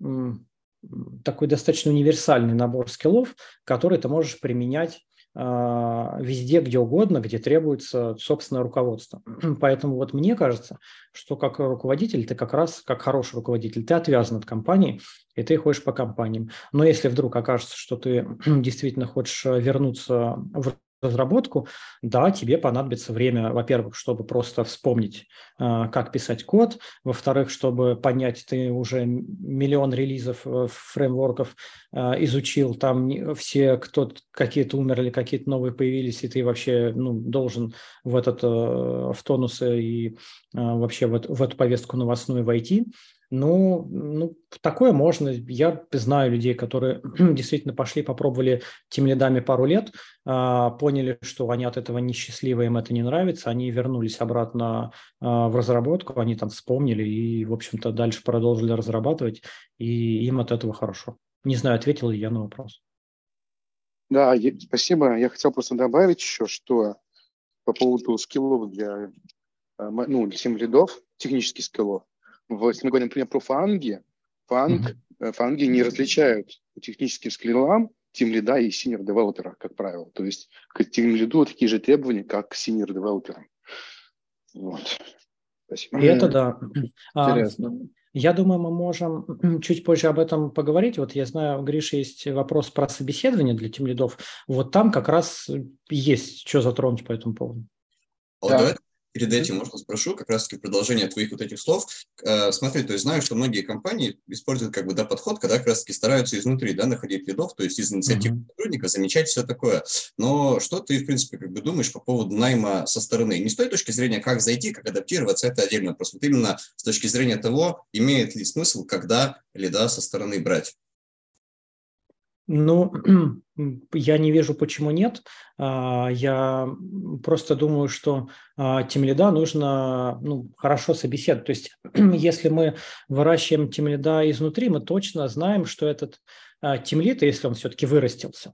[1.25, 5.03] такой достаточно универсальный набор скиллов, который ты можешь применять
[5.35, 9.23] везде, где угодно, где требуется собственное руководство.
[9.61, 10.79] Поэтому вот мне кажется,
[11.13, 15.01] что как руководитель, ты как раз, как хороший руководитель, ты отвязан от компании,
[15.37, 16.51] и ты ходишь по компаниям.
[16.73, 21.67] Но если вдруг окажется, что ты действительно хочешь вернуться в разработку,
[22.03, 25.27] да, тебе понадобится время, во-первых, чтобы просто вспомнить,
[25.59, 31.57] а, как писать код, во-вторых, чтобы понять, ты уже миллион релизов э, фреймворков
[31.93, 37.75] а, изучил, там все кто какие-то умерли, какие-то новые появились, и ты вообще ну, должен
[38.05, 40.19] в этот э, в тонусы и
[40.53, 42.87] вообще в, в эту повестку новостную войти.
[43.31, 45.29] Ну, ну, такое можно.
[45.29, 49.93] Я знаю людей, которые действительно пошли, попробовали тем лидами пару лет,
[50.25, 55.49] а, поняли, что они от этого несчастливы, им это не нравится, они вернулись обратно а,
[55.49, 59.43] в разработку, они там вспомнили и, в общем-то, дальше продолжили разрабатывать,
[59.79, 61.17] и им от этого хорошо.
[61.45, 62.83] Не знаю, ответил ли я на вопрос.
[64.11, 65.17] Да, спасибо.
[65.17, 66.97] Я хотел просто добавить еще, что
[67.65, 69.13] по поводу скиллов для,
[69.79, 72.03] а, ну, для тем лидов, технических скиллов,
[72.51, 74.03] в, если мы говорим, например, про фанги,
[74.47, 75.33] фанг, mm-hmm.
[75.33, 80.11] фанги не различают по техническим скиллам тим лида и senior девелопера, как правило.
[80.13, 83.47] То есть к тим лиду такие же требования, как к senior девелоперам.
[84.53, 84.99] Вот.
[85.67, 86.01] Спасибо.
[86.01, 86.59] И это да.
[87.15, 87.89] А, Интересно.
[88.13, 90.99] Я думаю, мы можем чуть позже об этом поговорить.
[90.99, 94.19] Вот я знаю, у Гриши есть вопрос про собеседование для тем лидов.
[94.49, 95.49] Вот там как раз
[95.89, 97.65] есть что затронуть по этому поводу.
[98.43, 98.75] Да
[99.13, 101.87] перед этим, можно спрошу, как раз-таки продолжение твоих вот этих слов.
[102.23, 105.67] Э, смотри, то есть знаю, что многие компании используют как бы, да, подход, когда как
[105.67, 108.47] раз-таки стараются изнутри, да, находить лидов, то есть из инициатив mm-hmm.
[108.49, 109.85] сотрудника, замечать все такое.
[110.17, 113.39] Но что ты, в принципе, как бы думаешь по поводу найма со стороны?
[113.39, 116.13] Не с той точки зрения, как зайти, как адаптироваться, это отдельно вопрос.
[116.13, 120.77] Вот именно с точки зрения того, имеет ли смысл, когда лида со стороны брать.
[122.53, 122.93] Ну,
[123.95, 125.23] я не вижу, почему нет.
[125.57, 126.69] А, я
[127.23, 131.47] просто думаю, что а, тимлида нужно ну, хорошо собеседовать.
[131.47, 132.75] То есть, если мы
[133.09, 136.19] выращиваем тимлида изнутри, мы точно знаем, что этот
[136.61, 138.53] а, тимлит, если он все-таки вырастился,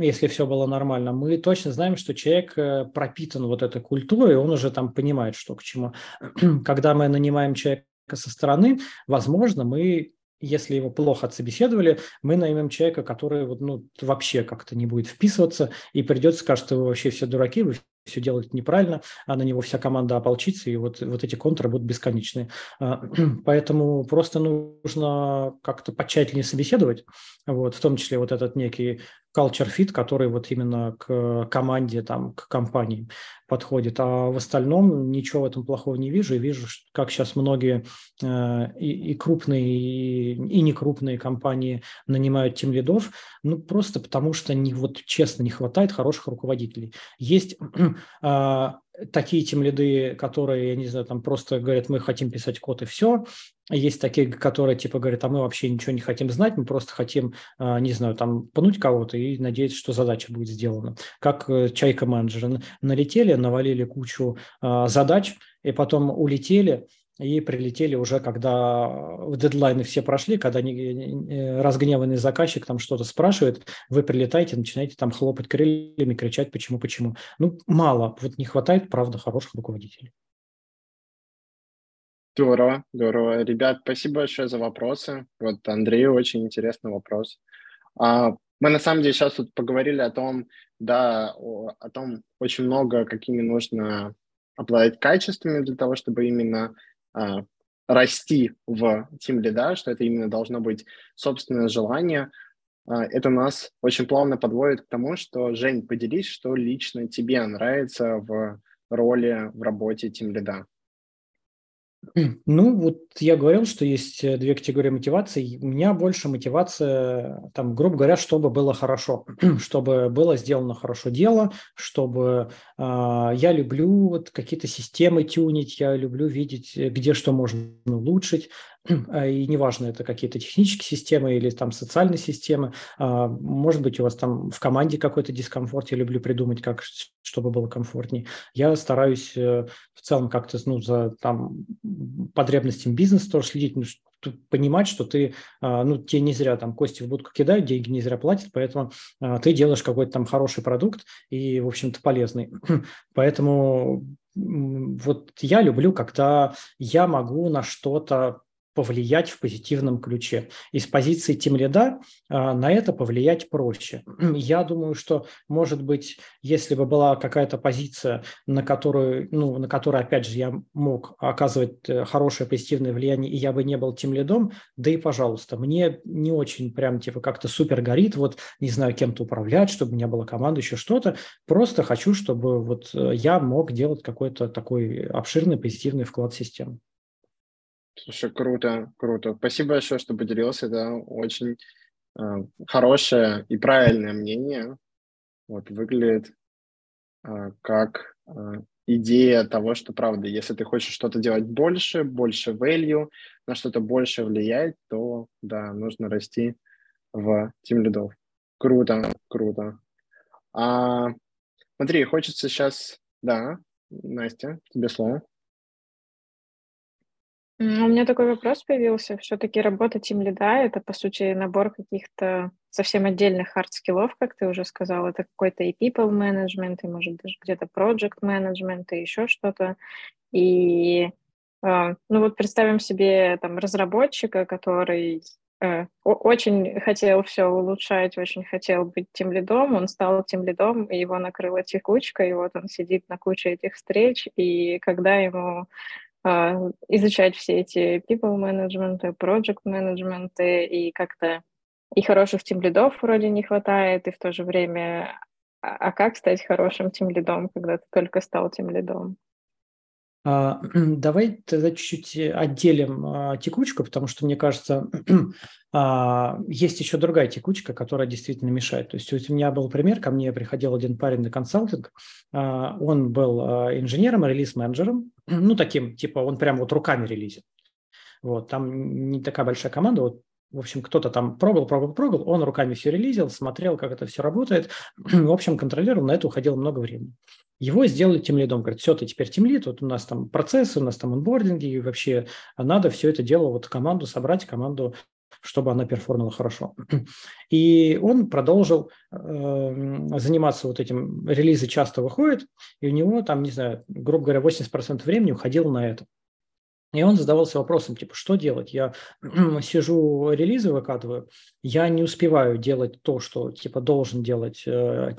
[0.00, 4.50] если все было нормально, мы точно знаем, что человек э, пропитан вот этой культурой, он
[4.50, 5.94] уже там понимает, что к чему.
[6.64, 13.02] Когда мы нанимаем человека со стороны, возможно, мы если его плохо отсобеседовали, мы наймем человека,
[13.02, 17.26] который вот, ну, вообще как-то не будет вписываться и придется скажет, что вы вообще все
[17.26, 21.34] дураки, вы все делаете неправильно, а на него вся команда ополчится, и вот, вот эти
[21.34, 22.48] контры будут бесконечные.
[22.80, 23.02] А,
[23.44, 27.04] поэтому просто нужно как-то потщательнее собеседовать,
[27.46, 29.00] вот, в том числе вот этот некий
[29.36, 33.08] culture fit, который вот именно к команде, там, к компании
[33.48, 33.98] подходит.
[33.98, 36.34] А в остальном ничего в этом плохого не вижу.
[36.34, 37.84] И вижу, как сейчас многие
[38.22, 43.10] э, и, и крупные, и, и некрупные компании нанимают тем лидов,
[43.42, 46.92] ну, просто потому что, не, вот честно, не хватает хороших руководителей.
[47.18, 47.56] Есть
[48.22, 48.68] э,
[49.12, 52.84] такие тем лиды, которые, я не знаю, там просто говорят, мы хотим писать код и
[52.84, 53.24] все.
[53.70, 57.34] Есть такие, которые типа говорят, а мы вообще ничего не хотим знать, мы просто хотим,
[57.58, 60.96] а, не знаю, там пнуть кого-то и надеяться, что задача будет сделана.
[61.20, 66.86] Как э, чайка менеджеры налетели, навалили кучу а, задач и потом улетели,
[67.22, 74.02] и прилетели уже, когда в дедлайны все прошли, когда разгневанный заказчик там что-то спрашивает, вы
[74.02, 77.16] прилетаете, начинаете там хлопать крыльями, кричать почему, почему.
[77.38, 80.12] Ну, мало, вот не хватает, правда, хороших руководителей.
[82.34, 83.42] Здорово, здорово.
[83.42, 85.26] Ребят, спасибо большое за вопросы.
[85.38, 87.38] Вот Андрею очень интересный вопрос.
[87.98, 90.46] А, мы на самом деле сейчас тут поговорили о том,
[90.78, 94.14] да, о, о том очень много, какими нужно
[94.56, 96.74] обладать качествами для того, чтобы именно
[97.88, 102.30] расти в Team Lead, что это именно должно быть собственное желание.
[102.86, 108.16] А, это нас очень плавно подводит к тому, что, Жень, поделись, что лично тебе нравится
[108.16, 110.64] в роли в работе Team Lead.
[112.46, 115.58] Ну, вот я говорил, что есть э, две категории мотивации.
[115.62, 119.24] У меня больше мотивация, там, грубо говоря, чтобы было хорошо,
[119.58, 126.26] чтобы было сделано хорошо дело, чтобы э, я люблю вот какие-то системы тюнить, я люблю
[126.26, 128.50] видеть, э, где что можно улучшить,
[128.88, 134.16] и неважно, это какие-то технические системы или там социальные системы, а, может быть, у вас
[134.16, 136.82] там в команде какой-то дискомфорт, я люблю придумать, как,
[137.22, 138.26] чтобы было комфортнее.
[138.54, 141.64] Я стараюсь э, в целом как-то ну, за там,
[142.34, 143.84] потребностями бизнеса тоже следить, ну,
[144.50, 148.00] понимать, что ты, а, ну, тебе не зря там кости в будку кидают, деньги не
[148.00, 148.92] зря платят, поэтому
[149.42, 152.50] ты делаешь какой-то там хороший продукт и, в общем-то, полезный.
[153.14, 158.40] Поэтому вот я люблю, когда я могу на что-то
[158.74, 160.48] повлиять в позитивном ключе.
[160.72, 164.02] Из позиции тимлида на это повлиять проще.
[164.34, 170.02] Я думаю, что, может быть, если бы была какая-то позиция, на которую, ну, на которой,
[170.02, 174.52] опять же, я мог оказывать э, хорошее позитивное влияние, и я бы не был тимлидом,
[174.76, 179.24] да и пожалуйста, мне не очень прям типа как-то супер горит, вот не знаю, кем-то
[179.24, 181.16] управлять, чтобы у меня была команда, еще что-то.
[181.46, 186.78] Просто хочу, чтобы вот э, я мог делать какой-то такой обширный позитивный вклад в систему.
[187.94, 189.34] Слушай, круто, круто.
[189.34, 190.66] Спасибо большое, что поделился.
[190.66, 191.56] Это очень
[192.18, 192.22] э,
[192.66, 194.76] хорошее и правильное мнение.
[195.48, 196.32] Вот выглядит
[197.24, 198.32] э, как э,
[198.86, 203.08] идея того, что правда, если ты хочешь что-то делать больше, больше value,
[203.46, 206.56] на что-то больше влиять, то да, нужно расти
[207.12, 208.14] в тим лидов.
[208.58, 209.78] Круто, круто.
[210.52, 211.08] А,
[211.76, 213.58] смотри, хочется сейчас, да,
[213.90, 215.22] Настя, тебе слово.
[217.62, 219.16] У меня такой вопрос появился.
[219.18, 225.06] Все-таки работа тимлида это, по сути, набор каких-то совсем отдельных хард-скиллов, как ты уже сказал.
[225.06, 229.76] Это какой-то и people management, и, может, даже где-то project management, и еще что-то.
[230.32, 231.10] И,
[231.62, 235.22] э, ну вот представим себе там разработчика, который
[235.60, 241.62] э, очень хотел все улучшать, очень хотел быть тимлидом, он стал тимлидом, и его накрыла
[241.62, 245.68] текучка, и вот он сидит на куче этих встреч, и когда ему
[246.24, 251.42] изучать все эти people management, project management и как-то
[251.94, 255.18] и хороших тим лидов вроде не хватает, и в то же время
[255.62, 259.16] а, а как стать хорошим тим лидом, когда ты только стал тим лидом?
[259.16, 259.31] А,
[260.24, 264.88] давай тогда чуть-чуть отделим а, текучку, потому что, мне кажется,
[265.72, 268.90] а, есть еще другая текучка, которая действительно мешает.
[268.90, 271.92] То есть у меня был пример, ко мне приходил один парень на консалтинг,
[272.32, 273.40] он был
[273.72, 277.44] инженером, релиз-менеджером, ну, таким, типа, он прям вот руками релизит.
[278.22, 282.42] Вот, там не такая большая команда, вот в общем, кто-то там пробовал, пробовал, пробовал, он
[282.42, 286.80] руками все релизил, смотрел, как это все работает, в общем, контролировал, на это уходило много
[286.80, 287.12] времени.
[287.58, 290.80] Его сделали тем лидом, говорят, все, ты теперь тем лид, вот у нас там процессы,
[290.80, 292.26] у нас там онбординги, и вообще
[292.58, 294.94] надо все это дело, вот команду собрать, команду
[295.40, 296.74] чтобы она перформила хорошо.
[297.50, 302.46] И он продолжил э, заниматься вот этим, релизы часто выходят,
[302.80, 306.06] и у него там, не знаю, грубо говоря, 80% времени уходило на это.
[306.92, 308.74] И он задавался вопросом, типа, что делать?
[308.74, 308.92] Я
[309.62, 311.28] сижу, релизы выкатываю,
[311.62, 315.14] я не успеваю делать то, что, типа, должен делать э.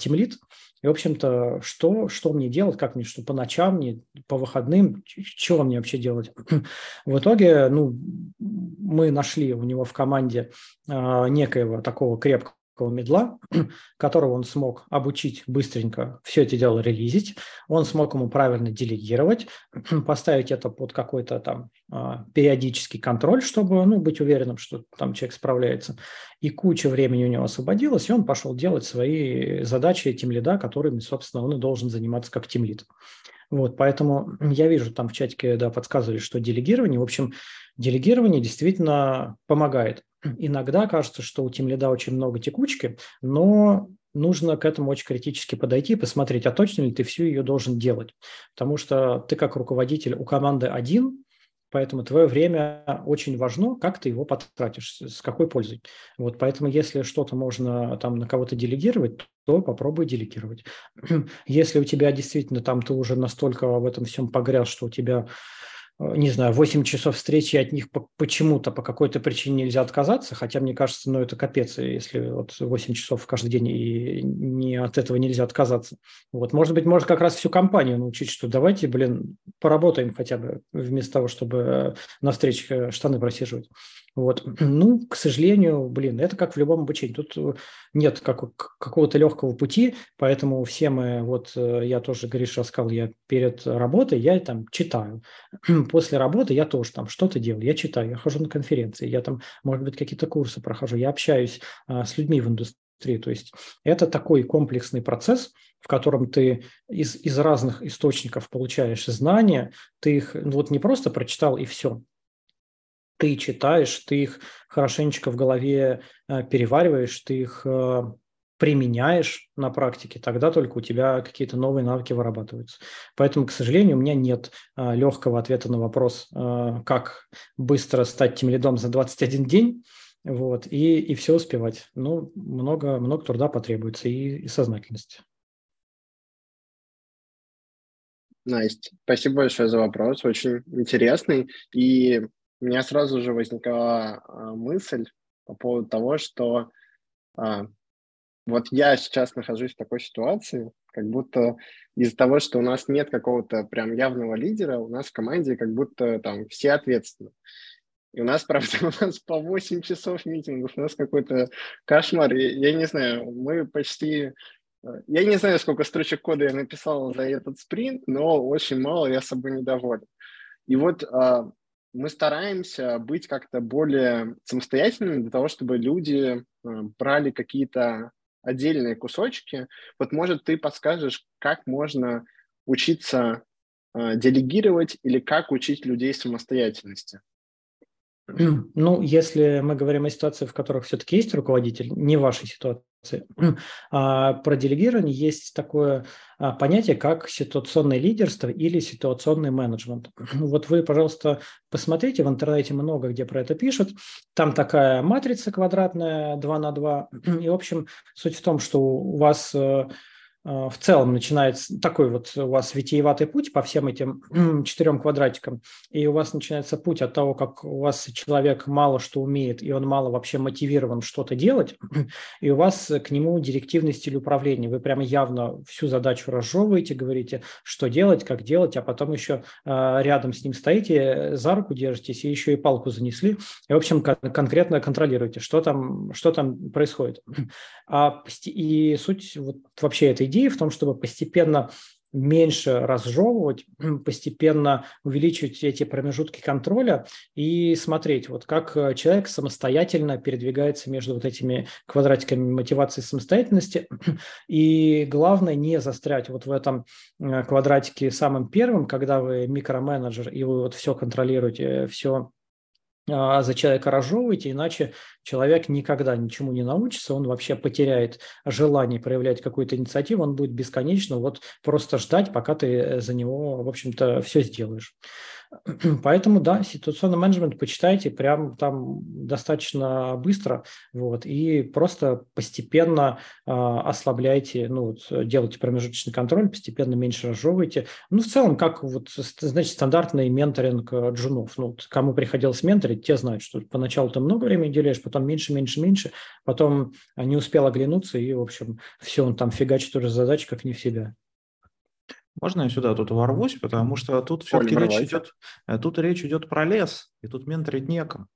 [0.83, 5.01] И, в общем-то, что, что мне делать, как мне, что по ночам, не, по выходным,
[5.05, 6.31] чего мне вообще делать?
[7.05, 7.97] В итоге, ну,
[8.37, 10.51] мы нашли у него в команде
[10.89, 13.39] э, некоего такого крепкого медла,
[13.97, 17.35] которого он смог обучить быстренько все это дело релизить,
[17.67, 19.47] он смог ему правильно делегировать,
[20.05, 25.33] поставить это под какой-то там а, периодический контроль, чтобы ну, быть уверенным, что там человек
[25.33, 25.97] справляется.
[26.41, 30.99] И куча времени у него освободилось, и он пошел делать свои задачи тем лида, которыми,
[30.99, 32.85] собственно, он и должен заниматься как тем лид.
[33.49, 37.33] Вот, поэтому я вижу там в чатике, да, подсказывали, что делегирование, в общем,
[37.77, 40.03] делегирование действительно помогает.
[40.37, 45.95] Иногда кажется, что у Lead очень много текучки, но нужно к этому очень критически подойти,
[45.95, 48.13] посмотреть, а точно ли ты всю ее должен делать.
[48.55, 51.23] Потому что ты как руководитель у команды один,
[51.71, 55.81] поэтому твое время очень важно, как ты его потратишь, с какой пользой.
[56.17, 60.63] Вот поэтому если что-то можно там на кого-то делегировать, то попробуй делегировать.
[61.47, 65.27] Если у тебя действительно там ты уже настолько в этом всем погряз, что у тебя
[65.99, 67.87] не знаю, 8 часов встречи, от них
[68.17, 72.93] почему-то по какой-то причине нельзя отказаться, хотя мне кажется, ну это капец, если вот 8
[72.93, 75.97] часов каждый день и не от этого нельзя отказаться.
[76.31, 80.61] Вот, может быть, может как раз всю компанию научить, что давайте, блин, поработаем хотя бы
[80.73, 83.69] вместо того, чтобы на встречах штаны просиживать.
[84.15, 84.43] Вот.
[84.59, 87.13] Ну, к сожалению, блин, это как в любом обучении.
[87.13, 87.53] Тут э,
[87.93, 93.11] нет как, какого-то легкого пути, поэтому все мы, вот э, я тоже, Гриша рассказал, я
[93.27, 95.23] перед работой, я там читаю.
[95.89, 99.41] После работы я тоже там что-то делаю, я читаю, я хожу на конференции, я там,
[99.63, 103.17] может быть, какие-то курсы прохожу, я общаюсь а, с людьми в индустрии.
[103.17, 103.51] То есть
[103.83, 110.35] это такой комплексный процесс, в котором ты из, из разных источников получаешь знания, ты их
[110.35, 112.01] ну, вот не просто прочитал и все,
[113.17, 118.03] ты читаешь, ты их хорошенечко в голове э, перевариваешь, ты их э,
[118.57, 122.79] применяешь на практике, тогда только у тебя какие-то новые навыки вырабатываются.
[123.15, 126.29] Поэтому, к сожалению, у меня нет э, легкого ответа на вопрос,
[126.85, 129.83] как быстро стать тем лидом за 21 день,
[130.23, 131.89] вот, и, и все успевать.
[131.95, 135.19] Ну, много, много труда потребуется и, и сознательности.
[138.45, 141.49] Настя, спасибо большое за вопрос, очень интересный.
[141.73, 142.21] И
[142.63, 145.05] у меня сразу же возникла а, мысль
[145.45, 146.71] по поводу того, что
[147.35, 147.67] а,
[148.45, 151.57] вот я сейчас нахожусь в такой ситуации, как будто
[151.97, 155.73] из-за того, что у нас нет какого-то прям явного лидера, у нас в команде как
[155.73, 157.31] будто там все ответственны.
[158.13, 161.49] И у нас, правда, у нас по 8 часов митингов, у нас какой-то
[161.83, 162.33] кошмар.
[162.33, 164.31] Я, я не знаю, мы почти...
[164.85, 169.07] Э, я не знаю, сколько строчек кода я написал за этот спринт, но очень мало,
[169.07, 170.05] я собой недоволен.
[170.65, 171.51] И вот а,
[171.93, 176.43] мы стараемся быть как-то более самостоятельными для того, чтобы люди э,
[176.97, 179.67] брали какие-то отдельные кусочки.
[179.99, 182.25] Вот, может, ты подскажешь, как можно
[182.65, 183.43] учиться
[183.93, 187.21] э, делегировать или как учить людей самостоятельности?
[188.27, 192.83] Ну, если мы говорим о ситуации, в которых все-таки есть руководитель, не вашей ситуации,
[193.89, 196.05] про делегирование есть такое
[196.37, 200.09] а, понятие, как ситуационное лидерство или ситуационный менеджмент.
[200.33, 201.39] Вот вы, пожалуйста,
[201.69, 203.89] посмотрите, в интернете много где про это пишут.
[204.33, 207.09] Там такая матрица квадратная 2 на 2.
[207.41, 209.89] И, в общем, суть в том, что у вас э, а,
[210.43, 214.21] в целом начинается такой вот у вас витиеватый путь по всем этим
[214.65, 219.21] четырем квадратикам, и у вас начинается путь от того, как у вас человек мало что
[219.21, 221.75] умеет, и он мало вообще мотивирован что-то делать,
[222.41, 224.67] и у вас к нему директивный стиль управления.
[224.67, 230.33] Вы прямо явно всю задачу разжевываете, говорите, что делать, как делать, а потом еще рядом
[230.33, 233.37] с ним стоите, за руку держитесь, и еще и палку занесли,
[233.69, 237.21] и, в общем, конкретно контролируете, что там, что там происходит.
[237.85, 241.69] А, и суть вот вообще этой идеи в том, чтобы постепенно
[242.13, 243.65] меньше разжевывать,
[244.05, 247.05] постепенно увеличивать эти промежутки контроля
[247.35, 253.87] и смотреть, вот как э, человек самостоятельно передвигается между вот этими квадратиками мотивации самостоятельности.
[254.47, 256.85] И главное не застрять вот в этом
[257.19, 262.42] э, квадратике самым первым, когда вы микроменеджер и вы вот все контролируете, все а,
[263.07, 264.93] за человека разжевываете, иначе
[265.23, 271.17] человек никогда ничему не научится, он вообще потеряет желание проявлять какую-то инициативу, он будет бесконечно
[271.17, 274.95] вот просто ждать, пока ты э, за него, в общем-то, все сделаешь.
[276.03, 284.67] Поэтому, да, ситуационный менеджмент почитайте прям там достаточно быстро, вот, и просто постепенно э, ослабляйте,
[284.69, 287.87] ну, вот, делайте промежуточный контроль, постепенно меньше разжевывайте.
[288.09, 291.57] Ну, в целом, как вот, значит, стандартный менторинг э, джунов.
[291.57, 295.53] Ну, вот, кому приходилось менторить, те знают, что поначалу ты много времени уделяешь, потом меньше,
[295.53, 296.11] меньше, меньше,
[296.43, 300.73] потом не успел оглянуться, и, в общем, все, он там фигачит уже задачи, как не
[300.73, 301.15] в себя.
[302.41, 305.33] Можно я сюда тут ворвусь, потому что тут все-таки речь идет,
[305.67, 308.27] э, тут речь идет про лес, и тут менторить некому.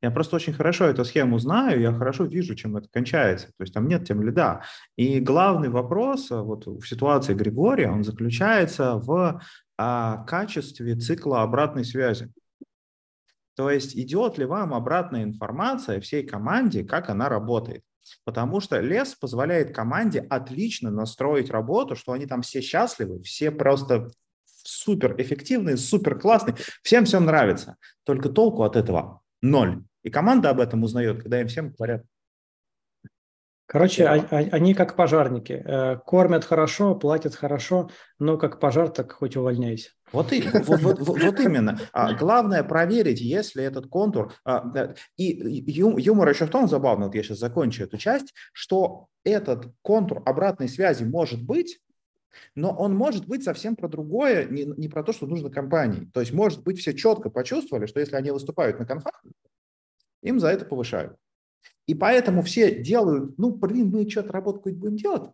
[0.00, 3.48] Я просто очень хорошо эту схему знаю, я хорошо вижу, чем это кончается.
[3.48, 4.62] То есть там нет тем льда.
[4.96, 9.40] И главный вопрос э, вот в ситуации Григория, он заключается в
[9.76, 12.32] а, качестве цикла обратной связи.
[13.56, 17.82] То есть идет ли вам обратная информация всей команде, как она работает.
[18.24, 24.10] Потому что лес позволяет команде отлично настроить работу, что они там все счастливы, все просто
[24.44, 27.76] супер эффективные, супер классные, всем все нравится.
[28.04, 29.84] Только толку от этого ноль.
[30.02, 32.04] И команда об этом узнает, когда им всем говорят.
[33.66, 35.62] Короче, они как пожарники.
[35.64, 39.90] Э, кормят хорошо, платят хорошо, но как пожар, так хоть увольняйся.
[40.12, 41.78] Вот, и, вот, вот, вот именно.
[41.92, 44.34] А, главное проверить, если этот контур...
[44.44, 49.72] А, и юмор еще в том забавно, вот я сейчас закончу эту часть, что этот
[49.80, 51.80] контур обратной связи может быть,
[52.54, 56.10] но он может быть совсем про другое, не, не про то, что нужно компании.
[56.12, 59.24] То есть, может быть, все четко почувствовали, что если они выступают на конфах,
[60.22, 61.16] им за это повышают.
[61.86, 65.30] И поэтому все делают, ну, блин, мы что-то работу какую-то будем делать,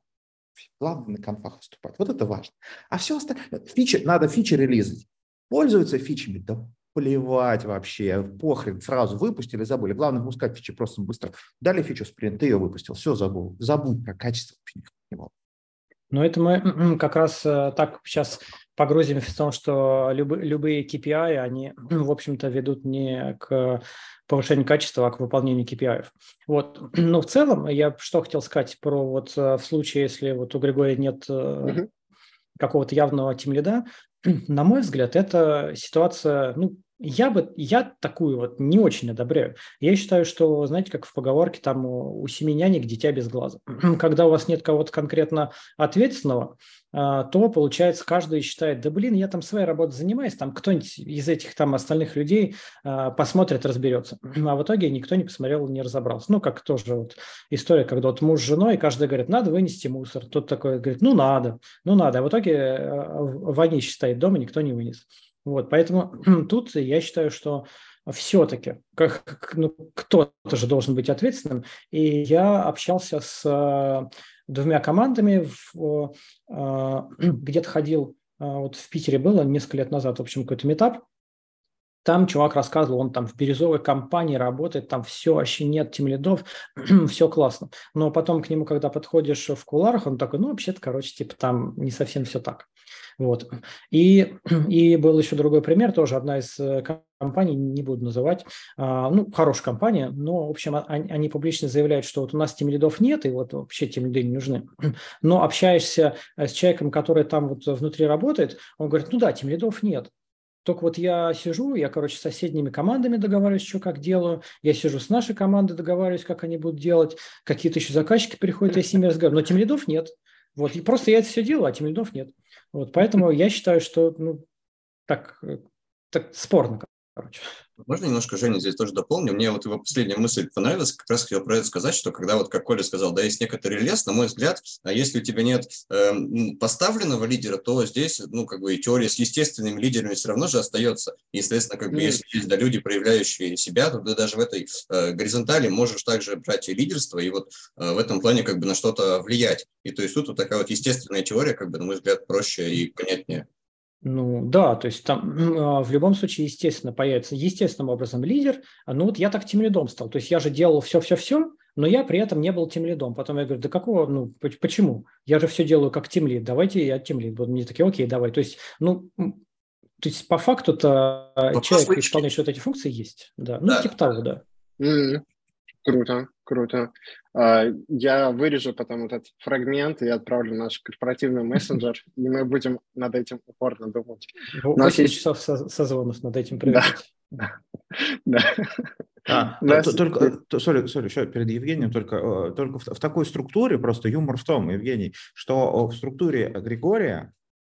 [0.81, 1.95] главное на конфах выступать.
[1.99, 2.53] Вот это важно.
[2.89, 5.09] А все остальное, фичи, надо фичи релизить.
[5.49, 9.93] Пользуются фичами, да плевать вообще, похрен, сразу выпустили, забыли.
[9.93, 11.33] Главное выпускать фичи просто быстро.
[11.61, 13.57] Дали фичу спринт, ты ее выпустил, все забыл.
[13.59, 15.31] Забудь про качество вообще
[16.11, 18.41] Ну, это мы как раз э, так сейчас
[18.75, 23.83] погрузимся в том, что любые, любые KPI, они, в общем-то, ведут не к
[24.27, 26.07] повышению качества, а к выполнению KPI.
[26.47, 26.81] Вот.
[26.97, 30.59] Но в целом я что хотел сказать про вот э, в случае, если вот у
[30.59, 31.89] Григория нет uh
[32.59, 33.85] какого-то явного тимлида,
[34.25, 39.57] на мой взгляд, это ситуация, ну, я бы, я такую вот не очень одобряю.
[39.81, 43.59] Я считаю, что, знаете, как в поговорке, там у семи нянек дитя без глаза.
[43.99, 46.59] Когда у вас нет кого-то конкретно ответственного,
[46.93, 51.29] а, то, получается, каждый считает, да блин, я там своей работой занимаюсь, там кто-нибудь из
[51.29, 54.19] этих там остальных людей а, посмотрит, разберется.
[54.51, 56.33] А в итоге никто не посмотрел, не разобрался.
[56.33, 57.17] Ну, как тоже вот
[57.51, 60.27] история, когда вот муж с женой, каждый говорит, надо вынести мусор.
[60.27, 62.19] Тот такой говорит, ну, надо, ну, надо.
[62.19, 65.07] А в итоге э, вонище стоит дома, никто не вынес.
[65.45, 66.14] Вот, поэтому
[66.49, 67.66] тут я считаю, что
[68.11, 71.64] все-таки как, ну, кто-то же должен быть ответственным.
[71.91, 74.09] И я общался с э,
[74.49, 76.12] двумя командами, в,
[76.49, 81.05] э, где-то ходил, э, вот в Питере было несколько лет назад, в общем, какой-то метап,
[82.03, 86.45] там чувак рассказывал, он там в бирюзовой компании работает, там все, вообще нет тем лидов,
[87.09, 87.70] все классно.
[87.95, 91.74] Но потом к нему, когда подходишь в куларах, он такой, ну, вообще-то, короче, типа там
[91.76, 92.68] не совсем все так.
[93.21, 93.51] Вот.
[93.91, 94.35] И,
[94.68, 96.83] и был еще другой пример, тоже одна из э,
[97.21, 98.47] компаний, не буду называть,
[98.79, 102.55] а, ну, хорошая компания, но, в общем, они, они публично заявляют, что вот у нас
[102.55, 104.66] тем лидов нет, и вот вообще тем лиды не нужны.
[105.23, 109.51] Но общаешься э, с человеком, который там вот внутри работает, он говорит, ну да, тем
[109.51, 110.09] лидов нет.
[110.62, 114.99] Только вот я сижу, я, короче, с соседними командами договариваюсь, что как делаю, я сижу
[114.99, 119.07] с нашей командой, договариваюсь, как они будут делать, какие-то еще заказчики приходят, я с ними
[119.07, 120.09] разговариваю, но тем лидов нет.
[120.57, 122.31] Вот, и просто я это все делаю, а тем лидов нет.
[122.73, 124.45] Вот, поэтому я считаю, что, ну,
[125.07, 125.59] так, э,
[126.11, 126.85] так спорно,
[127.21, 127.41] короче.
[127.87, 129.33] Можно немножко, Женя, здесь тоже дополню?
[129.33, 132.51] Мне вот его последняя мысль понравилась, как раз хотел про это сказать, что когда вот,
[132.51, 135.66] как Коля сказал, да, есть некоторый лес, на мой взгляд, а если у тебя нет
[135.89, 136.12] э,
[136.59, 141.14] поставленного лидера, то здесь, ну, как бы теория с естественными лидерами все равно же остается.
[141.33, 144.68] И, естественно, как бы, если есть, да, люди, проявляющие себя, то ты даже в этой
[144.91, 148.66] э, горизонтали можешь также брать и лидерство, и вот э, в этом плане как бы
[148.66, 149.66] на что-то влиять.
[149.85, 152.75] И то есть тут вот такая вот естественная теория, как бы, на мой взгляд, проще
[152.75, 153.47] и понятнее.
[154.03, 158.63] Ну да, то есть там а, в любом случае, естественно, появится естественным образом лидер.
[158.87, 160.09] А, ну вот я так тем лидом стал.
[160.09, 163.15] То есть я же делал все-все-все, но я при этом не был тем лидом.
[163.15, 165.05] Потом я говорю, да какого, ну почему?
[165.27, 167.53] Я же все делаю как тем лид, давайте я тем лид буду.
[167.53, 168.31] Мне такие, окей, давай.
[168.31, 171.33] То есть, ну, то есть по факту-то
[171.63, 173.35] человек, исполняющий вот эти функции, есть.
[173.37, 173.83] Да, ну да.
[173.83, 174.43] типа того, да.
[174.81, 175.21] Mm-hmm.
[175.85, 176.91] Круто, круто.
[177.33, 182.81] А, я вырежу потом этот фрагмент и отправлю в наш корпоративный мессенджер, и мы будем
[182.97, 184.27] над этим упорно думать.
[184.65, 185.15] 8 есть...
[185.15, 187.13] часов созвонов над этим проверять.
[187.31, 187.61] Да.
[188.25, 188.41] Да.
[189.29, 193.79] А, да, только, сори, сори, еще перед Евгением, только, э, только в, в такой структуре,
[193.79, 197.33] просто юмор в том, Евгений, что в структуре Григория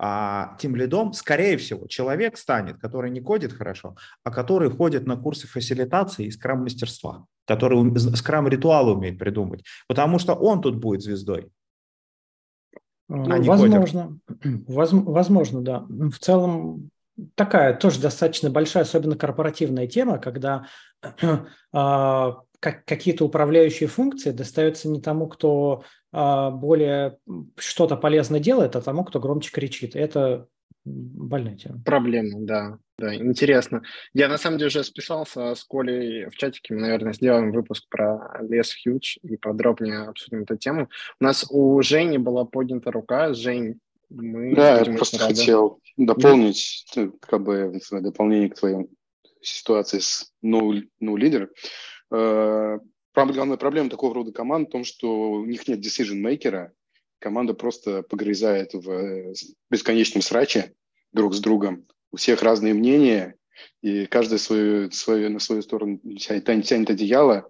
[0.03, 5.15] а тем лидом, скорее всего, человек станет, который не кодит хорошо, а который ходит на
[5.15, 11.49] курсы фасилитации и скрам-мастерства, который скрам-ритуалы умеет придумать, потому что он тут будет звездой.
[13.09, 14.17] А возможно,
[14.67, 15.85] возможно, да.
[15.87, 16.89] В целом
[17.35, 20.65] такая тоже достаточно большая, особенно корпоративная тема, когда
[21.73, 27.17] а, как, какие-то управляющие функции достаются не тому, кто более
[27.57, 29.95] что-то полезно делает, а тому, кто громче кричит.
[29.95, 30.47] Это
[30.83, 31.81] больная тема.
[31.85, 32.77] Проблема, да.
[32.97, 33.81] Да, интересно.
[34.13, 36.75] Я на самом деле уже списался с Колей в чатике.
[36.75, 40.87] Мы, наверное, сделаем выпуск про лес Хьюдж и подробнее обсудим эту тему.
[41.19, 43.33] У нас у Жени была поднята рука.
[43.33, 44.53] Жень, мы...
[44.53, 45.33] Да, я просто рады.
[45.33, 47.09] хотел дополнить, да.
[47.21, 48.87] как бы, дополнение к твоей
[49.41, 51.49] ситуации с no, no leader.
[53.13, 56.71] Главная проблема такого рода команд в том, что у них нет decision-мейкера,
[57.19, 59.33] команда просто погрязает в э,
[59.69, 60.73] бесконечном сраче
[61.11, 61.87] друг с другом.
[62.11, 63.35] У всех разные мнения,
[63.81, 67.49] и каждый свою, свою, на свою сторону тянет, тянет одеяло,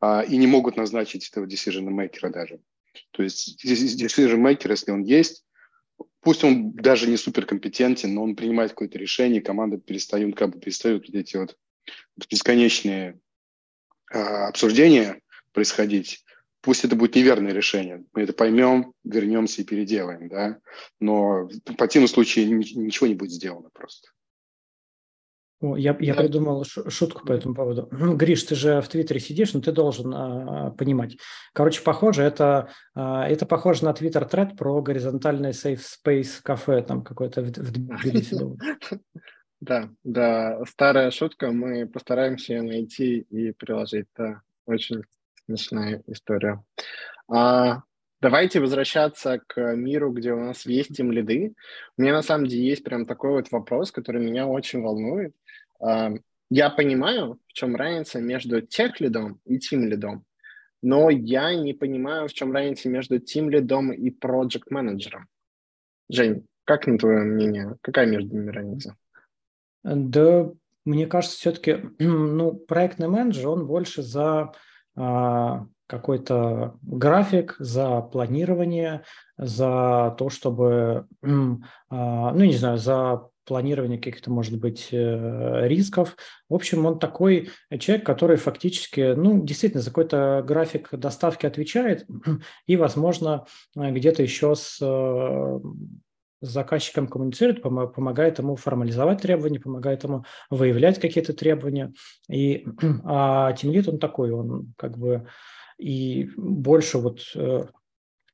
[0.00, 2.60] а, и не могут назначить этого decision-мейкера даже.
[3.10, 5.44] То есть decision-мейкер, если он есть,
[6.20, 11.08] пусть он даже не суперкомпетентен, но он принимает какое-то решение, команда перестает, как бы перестают
[11.10, 11.56] эти вот
[12.30, 13.18] бесконечные
[14.10, 15.20] а, обсуждения
[15.52, 16.24] происходить,
[16.60, 20.58] пусть это будет неверное решение, мы это поймем, вернемся и переделаем, да,
[21.00, 24.08] но в противном случае ничего не будет сделано просто.
[25.60, 26.22] О, я, я да.
[26.22, 27.88] придумал шутку по этому поводу.
[27.90, 31.18] Ну, Гриш, ты же в Твиттере сидишь, но ты должен а, понимать.
[31.52, 37.04] Короче, похоже, это, а, это похоже на Твиттер тред про горизонтальный safe space кафе там
[37.04, 38.36] какой-то в, в Тбилиси.
[39.60, 44.06] Да, да, старая шутка, мы постараемся ее найти и приложить.
[44.16, 45.02] Да, очень
[45.44, 46.64] смешная история.
[47.28, 47.82] А,
[48.22, 51.52] давайте возвращаться к миру, где у нас есть тем лиды.
[51.98, 55.34] У меня на самом деле есть прям такой вот вопрос, который меня очень волнует.
[55.78, 56.10] А,
[56.48, 60.24] я понимаю, в чем разница между тех лидом и тим лидом,
[60.82, 65.28] но я не понимаю, в чем разница между тим лидом и проект менеджером.
[66.08, 68.96] Жень, как на твое мнение, какая между ними разница?
[69.82, 70.50] Да,
[70.84, 74.52] мне кажется, все-таки ну, проектный менеджер, он больше за
[74.96, 79.02] а, какой-то график, за планирование,
[79.36, 86.16] за то, чтобы, а, ну, не знаю, за планирование каких-то, может быть, э, рисков.
[86.48, 87.50] В общем, он такой
[87.80, 92.06] человек, который фактически, ну, действительно, за какой-то график доставки отвечает
[92.66, 95.60] и, возможно, где-то еще с э,
[96.40, 101.92] с заказчиком коммуницирует, помогает ему формализовать требования, помогает ему выявлять какие-то требования.
[102.28, 102.66] И
[103.04, 105.26] а Тимлит, он такой, он как бы
[105.78, 107.66] и больше вот э,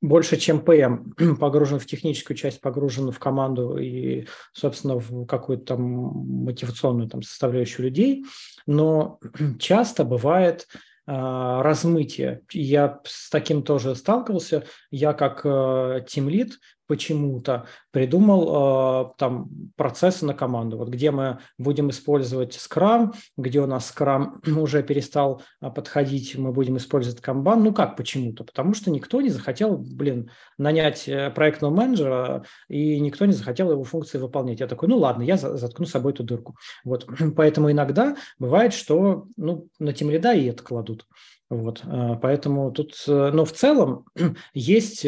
[0.00, 5.80] больше, чем ПМ, погружен в техническую часть, погружен в команду и, собственно, в какую-то там
[5.80, 8.24] мотивационную там составляющую людей.
[8.66, 9.18] Но
[9.59, 10.66] часто бывает
[11.09, 12.42] а, размытие.
[12.52, 14.64] Я с таким тоже сталкивался.
[14.90, 21.91] Я как э, тимлит почему-то придумал э, там процессы на команду, вот где мы будем
[21.91, 27.57] использовать Scrum, где у нас Scrum уже перестал э, подходить, мы будем использовать Kanban.
[27.57, 28.45] Ну как почему-то?
[28.45, 33.84] Потому что никто не захотел, блин, нанять э, проектного менеджера, и никто не захотел его
[33.84, 34.61] функции выполнять.
[34.61, 36.57] Я такой, ну ладно, я заткну с собой эту дырку.
[36.84, 37.07] Вот.
[37.37, 41.07] Поэтому иногда бывает, что ну, на тем лида и это кладут.
[41.49, 44.05] Вот, э, поэтому тут, но в целом
[44.53, 45.07] есть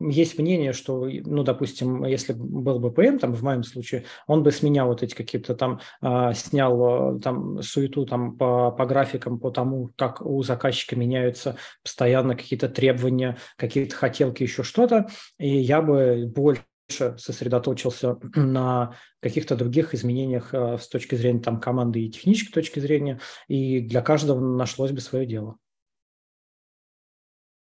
[0.00, 4.50] есть мнение, что, ну, допустим, если был бы ПМ, там, в моем случае, он бы
[4.50, 9.90] сменял вот эти какие-то там, э, снял там суету там по, по графикам, по тому,
[9.96, 16.64] как у заказчика меняются постоянно какие-то требования, какие-то хотелки, еще что-то, и я бы больше
[17.18, 23.20] сосредоточился на каких-то других изменениях э, с точки зрения там команды и технической точки зрения,
[23.48, 25.56] и для каждого нашлось бы свое дело.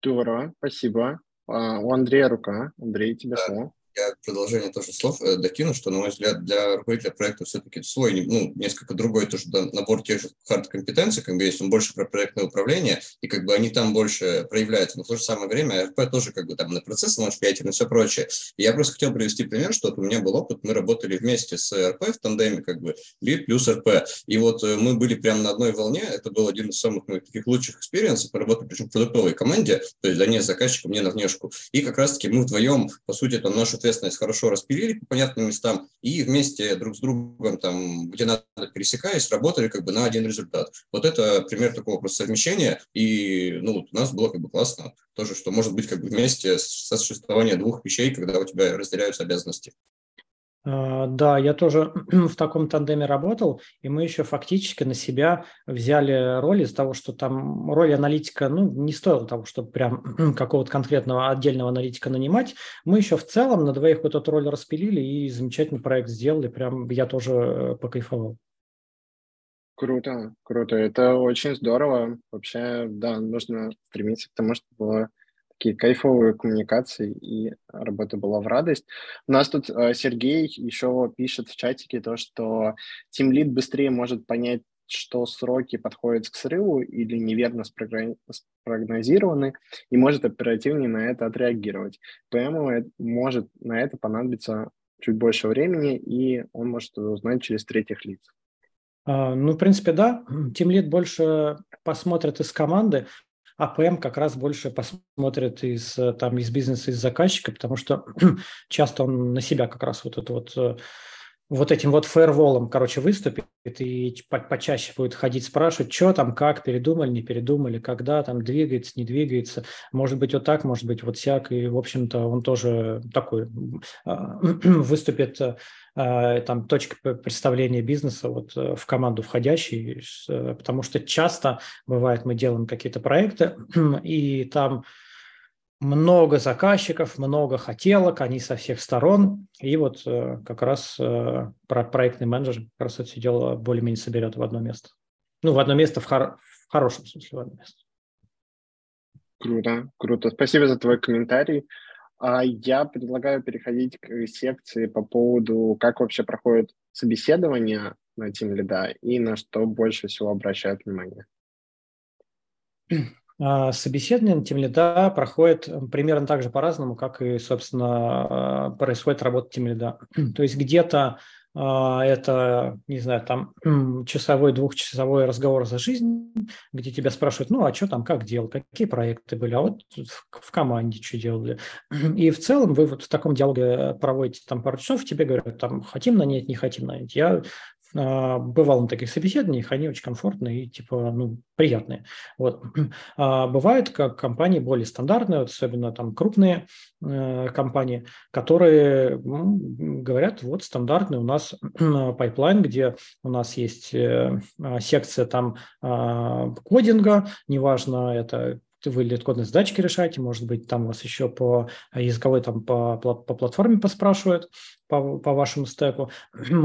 [0.03, 1.19] Здорово, спасибо.
[1.51, 2.71] А, у Андрея рука.
[2.79, 3.41] Андрей, тебе да.
[3.45, 7.83] слово я продолжение тоже слов э, докину, что, на мой взгляд, для руководителя проекта все-таки
[7.83, 12.05] свой, ну, несколько другой тоже набор тех же хард-компетенций, как бы есть он больше про
[12.05, 14.97] проектное управление, и как бы они там больше проявляются.
[14.97, 17.71] Но в то же самое время РП тоже как бы там на процессы лаунчпейте, на
[17.71, 18.27] все прочее.
[18.57, 21.57] И я просто хотел привести пример, что вот у меня был опыт, мы работали вместе
[21.57, 24.05] с РП в тандеме, как бы лид плюс РП.
[24.27, 27.25] И вот э, мы были прямо на одной волне, это был один из самых моих
[27.25, 31.01] таких лучших экспириенсов, мы работали причем в продуктовой команде, то есть для не заказчика, не
[31.01, 31.51] на внешку.
[31.71, 35.89] И как раз-таки мы вдвоем, по сути, там нашу ответственность хорошо распилили по понятным местам
[36.01, 40.71] и вместе друг с другом, там, где надо пересекаясь, работали как бы на один результат.
[40.91, 45.35] Вот это пример такого просто совмещения, и ну, у нас было как бы классно тоже,
[45.35, 49.73] что может быть как бы вместе сосуществование двух вещей, когда у тебя разделяются обязанности.
[50.63, 56.39] А, да, я тоже в таком тандеме работал, и мы еще фактически на себя взяли
[56.39, 60.03] роль из того, что там роль аналитика, ну, не стоило того, чтобы прям
[60.35, 62.55] какого-то конкретного отдельного аналитика нанимать.
[62.85, 66.47] Мы еще в целом на двоих вот эту роль распилили и замечательный проект сделали.
[66.47, 68.37] Прям я тоже э, покайфовал.
[69.75, 70.75] Круто, круто.
[70.75, 72.19] Это очень здорово.
[72.31, 75.07] Вообще, да, нужно стремиться к тому, чтобы
[75.61, 78.87] такие кайфовые коммуникации, и работа была в радость.
[79.27, 82.73] У нас тут э, Сергей еще пишет в чатике то, что
[83.15, 89.53] Team Lead быстрее может понять, что сроки подходят к срыву или неверно спрогнозированы,
[89.91, 91.99] и может оперативнее на это отреагировать.
[92.29, 98.19] ПМу может на это понадобиться чуть больше времени, и он может узнать через третьих лиц.
[99.05, 100.25] А, ну, в принципе, да.
[100.55, 103.05] Тимлит больше посмотрит из команды,
[103.57, 108.05] а ПМ как раз больше посмотрит из, э, там, из бизнеса, из заказчика, потому что
[108.69, 110.77] часто он на себя как раз вот это вот э,
[111.51, 116.63] вот этим вот фаерволом, короче, выступит и по почаще будет ходить спрашивать, что там, как,
[116.63, 119.65] передумали, не передумали, когда там двигается, не двигается.
[119.91, 121.51] Может быть, вот так, может быть, вот всяк.
[121.51, 123.49] И, в общем-то, он тоже такой
[124.05, 125.41] а, выступит
[125.93, 132.33] а, там точкой представления бизнеса вот э, в команду входящий, потому что часто бывает, мы
[132.33, 133.57] делаем какие-то проекты,
[134.03, 134.85] и там
[135.81, 139.47] много заказчиков, много хотелок, они со всех сторон.
[139.59, 144.35] И вот э, как раз э, проектный менеджер как раз это все дело более-менее соберет
[144.35, 144.89] в одно место.
[145.41, 147.83] Ну, в одно место в, хор- в хорошем смысле, в одно место.
[149.39, 150.29] Круто, круто.
[150.29, 151.67] Спасибо за твой комментарий.
[152.19, 158.97] А я предлагаю переходить к секции по поводу, как вообще проходит собеседование на Team Lead
[159.01, 161.25] и на что больше всего обращают внимание.
[163.43, 169.49] А, собеседование на тимлида проходит примерно так же по-разному, как и, собственно, а, происходит работа
[169.49, 169.97] тимлида.
[170.35, 171.17] То есть где-то
[171.55, 173.53] а, это, не знаю, там
[174.05, 176.31] часовой, двухчасовой разговор за жизнь,
[176.71, 179.81] где тебя спрашивают, ну, а что там, как делал, какие проекты были, а вот
[180.29, 181.57] в команде что делали.
[182.15, 185.81] И в целом вы вот в таком диалоге проводите там пару часов, тебе говорят, там,
[185.81, 187.15] хотим нанять, не хотим нанять.
[187.15, 187.41] Я
[187.93, 192.05] бывал на таких собеседованиях, они очень комфортные и типа, ну, приятные.
[192.37, 192.63] Вот.
[193.17, 196.67] А бывают как компании более стандартные, особенно там крупные
[197.03, 199.57] э, компании, которые ну,
[200.01, 201.55] говорят, вот стандартный у нас
[202.17, 208.59] pipeline, где у нас есть э, а, секция там кодинга, неважно, это
[208.89, 213.13] вы LeetCode ные задачки решаете, может быть, там вас еще по языковой, там по, по
[213.15, 214.49] платформе поспрашивают,
[214.91, 216.11] по, по вашему стеку,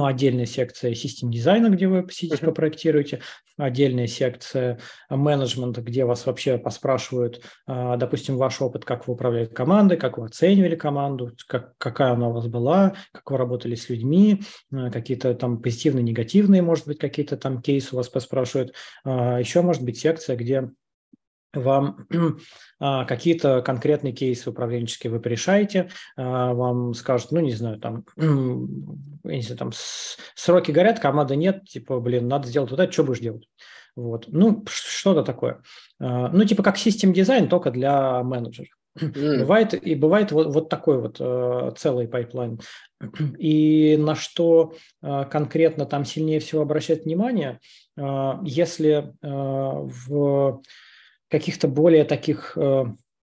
[0.03, 2.47] отдельная секция system design а, где вы посидите, uh-huh.
[2.47, 3.21] попроектируете,
[3.57, 9.97] отдельная секция менеджмента, где вас вообще поспрашивают, а, допустим, ваш опыт, как вы управляете командой,
[9.97, 14.43] как вы оценивали команду, как, какая она у вас была, как вы работали с людьми,
[14.73, 18.75] а, какие-то там позитивные, негативные, может быть, какие-то там кейсы у вас поспрашивают.
[19.05, 20.71] Еще может быть секция, где
[21.57, 22.07] вам
[22.81, 28.05] а, какие-то конкретные кейсы управленческие вы порешаете, а, вам скажут, ну, не знаю, там,
[29.25, 29.71] если там
[30.35, 33.49] сроки горят, команды нет, типа, блин, надо сделать вот это, что будешь делать?
[33.97, 35.63] Вот, ну, что-то такое.
[35.99, 38.77] А, ну, типа как system design, только для менеджеров.
[38.99, 39.41] М-м.
[39.41, 42.61] Бывает и бывает вот, вот такой вот э, целый pipeline.
[43.39, 47.61] И на что э, конкретно там сильнее всего обращать внимание,
[47.97, 50.63] э, если э, в
[51.29, 52.85] каких-то более таких э,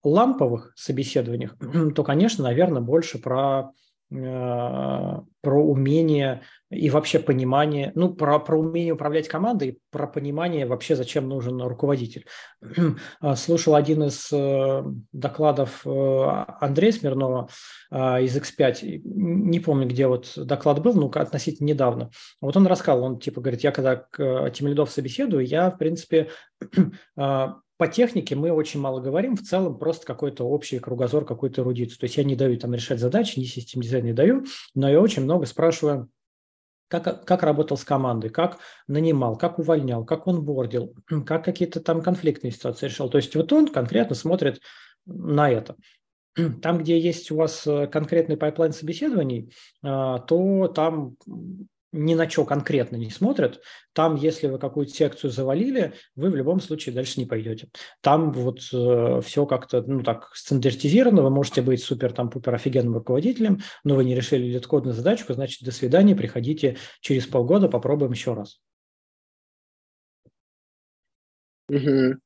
[0.04, 1.56] ламповых собеседованиях,
[1.96, 3.72] то, конечно, наверное, больше про
[4.12, 10.96] э, про умение и вообще понимание, ну, про, про умение управлять командой, про понимание вообще,
[10.96, 12.26] зачем нужен руководитель.
[13.20, 17.50] А, слушал один из э, докладов Андрея Смирнова
[17.92, 22.12] из X5, не помню, где вот доклад был, ну, относительно недавно.
[22.40, 24.06] Вот он рассказал, он типа говорит, я когда
[24.52, 26.30] тимлидов собеседую, я, в принципе,
[27.18, 31.98] а, по технике мы очень мало говорим, в целом просто какой-то общий кругозор, какой-то эрудицию.
[31.98, 35.02] То есть я не даю там решать задачи, ни систем дизайн не даю, но я
[35.02, 36.08] очень много спрашиваю,
[36.90, 40.94] как, как работал с командой, как нанимал, как увольнял, как он бордил,
[41.26, 43.10] как какие-то там конфликтные ситуации решал.
[43.10, 44.62] То есть вот он конкретно смотрит
[45.08, 45.76] на это.
[46.62, 49.52] Там, где есть у вас э, конкретный pipeline собеседований,
[49.82, 51.18] а, то там
[51.92, 53.62] ни на что конкретно не смотрят.
[53.94, 57.70] Там, если вы какую-то секцию завалили, вы в любом случае дальше не пойдете.
[58.02, 61.22] Там вот э, все как-то, ну так, стандартизировано.
[61.22, 65.34] Вы можете быть супер там пупер офигенным руководителем, но вы не решили LeetCode ную задачку,
[65.34, 68.60] значит, до свидания, приходите через полгода, попробуем еще раз.
[71.70, 72.20] Угу.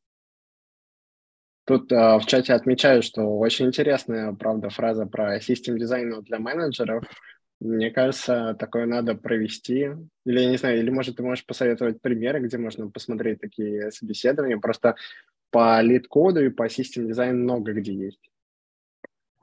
[1.65, 7.03] Тут а, в чате отмечаю, что очень интересная, правда, фраза про систем дизайн для менеджеров.
[7.59, 9.89] Мне кажется, такое надо провести.
[10.25, 14.57] Или, я не знаю, или, может, ты можешь посоветовать примеры, где можно посмотреть такие собеседования.
[14.57, 14.95] Просто
[15.51, 18.29] по лид-коду и по систем дизайн много где есть.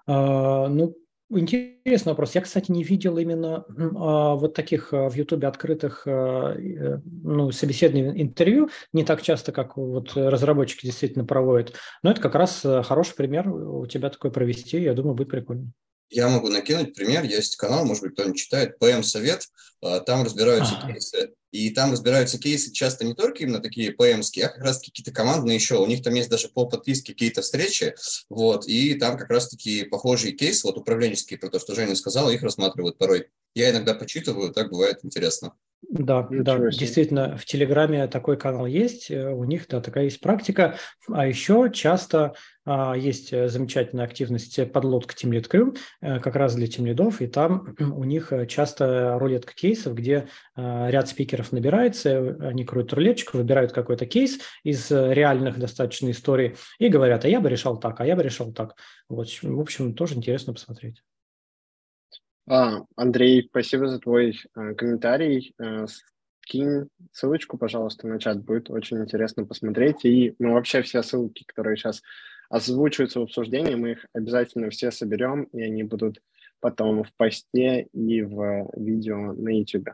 [0.06, 0.94] А, ну,
[1.30, 2.34] интересный вопрос.
[2.34, 7.50] Я, кстати, не видел именно а, вот таких а, в Ютубе открытых а, э, ну,
[7.50, 8.68] собеседований интервью.
[8.92, 11.74] Не так часто, как вот разработчики действительно проводят.
[12.02, 14.80] Но это как раз э, хороший пример у тебя такой провести.
[14.82, 15.72] Я думаю, будет прикольно.
[16.12, 17.24] Я могу накинуть пример.
[17.24, 19.48] Есть канал, может быть, кто-нибудь читает, ПМ Совет.
[19.80, 20.92] А, там разбираются ага.
[20.92, 21.32] кейсы.
[21.52, 25.56] И там разбираются кейсы часто не только именно такие ПМские, а как раз какие-то командные
[25.56, 25.76] еще.
[25.76, 27.94] У них там есть даже по подписке какие-то встречи.
[28.28, 32.30] Вот, и там как раз таки похожие кейсы, вот управленческие, про то, что Женя сказала,
[32.30, 33.28] их рассматривают порой.
[33.54, 35.54] Я иногда почитываю, так бывает интересно.
[35.90, 36.78] Да, Ничего да, себе.
[36.78, 40.78] действительно, в Телеграме такой канал есть, э, у них, да, такая есть практика.
[41.08, 42.34] А еще часто
[42.64, 47.20] а, есть э, замечательная активность подлодка Team Lead Crew, э, как раз для Team лидов,
[47.20, 53.38] и там у них часто рулетка кейсов, где а, ряд спикеров набирается, они крутят рулеточку,
[53.38, 58.06] выбирают какой-то кейс из реальных достаточно историй и говорят, а я бы решал так, а
[58.06, 58.76] я бы решал так.
[59.08, 61.02] Вот, в общем, тоже интересно посмотреть.
[62.48, 65.54] А, Андрей, спасибо за твой э, комментарий.
[65.58, 65.86] Э,
[66.42, 68.42] скинь ссылочку, пожалуйста, на чат.
[68.44, 70.04] Будет очень интересно посмотреть.
[70.04, 72.02] И ну, вообще все ссылки, которые сейчас
[72.50, 76.20] озвучиваются в обсуждении, мы их обязательно все соберем, и они будут
[76.60, 79.90] потом в посте и в видео на YouTube.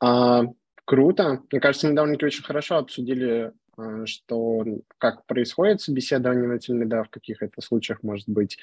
[0.00, 0.42] А,
[0.84, 1.42] круто.
[1.50, 4.64] Мне кажется, мы довольно-таки очень хорошо обсудили, а, что
[4.98, 8.58] как происходит собеседование на Тильмеда, в каких это случаях может быть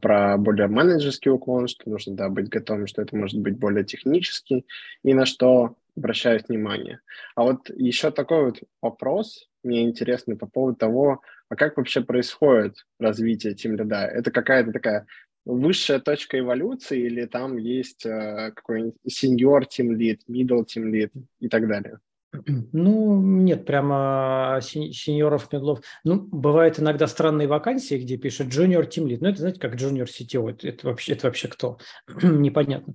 [0.00, 4.66] про более менеджерский уклон, что нужно да, быть готовым, что это может быть более технический,
[5.02, 7.00] и на что обращают внимание.
[7.34, 12.86] А вот еще такой вот вопрос мне интересный по поводу того, а как вообще происходит
[12.98, 13.94] развитие Team Lead?
[13.94, 15.06] Это какая-то такая
[15.44, 21.10] высшая точка эволюции или там есть э, какой-нибудь senior Team Lead, middle Team Lead
[21.40, 21.98] и так далее?
[22.72, 25.80] Ну, нет, прямо сеньоров, медлов.
[26.04, 29.18] Ну, бывают иногда странные вакансии, где пишут junior team lead.
[29.20, 30.50] Ну, это, знаете, как junior CTO.
[30.50, 31.78] Это, это, вообще, это вообще кто?
[32.22, 32.94] Непонятно.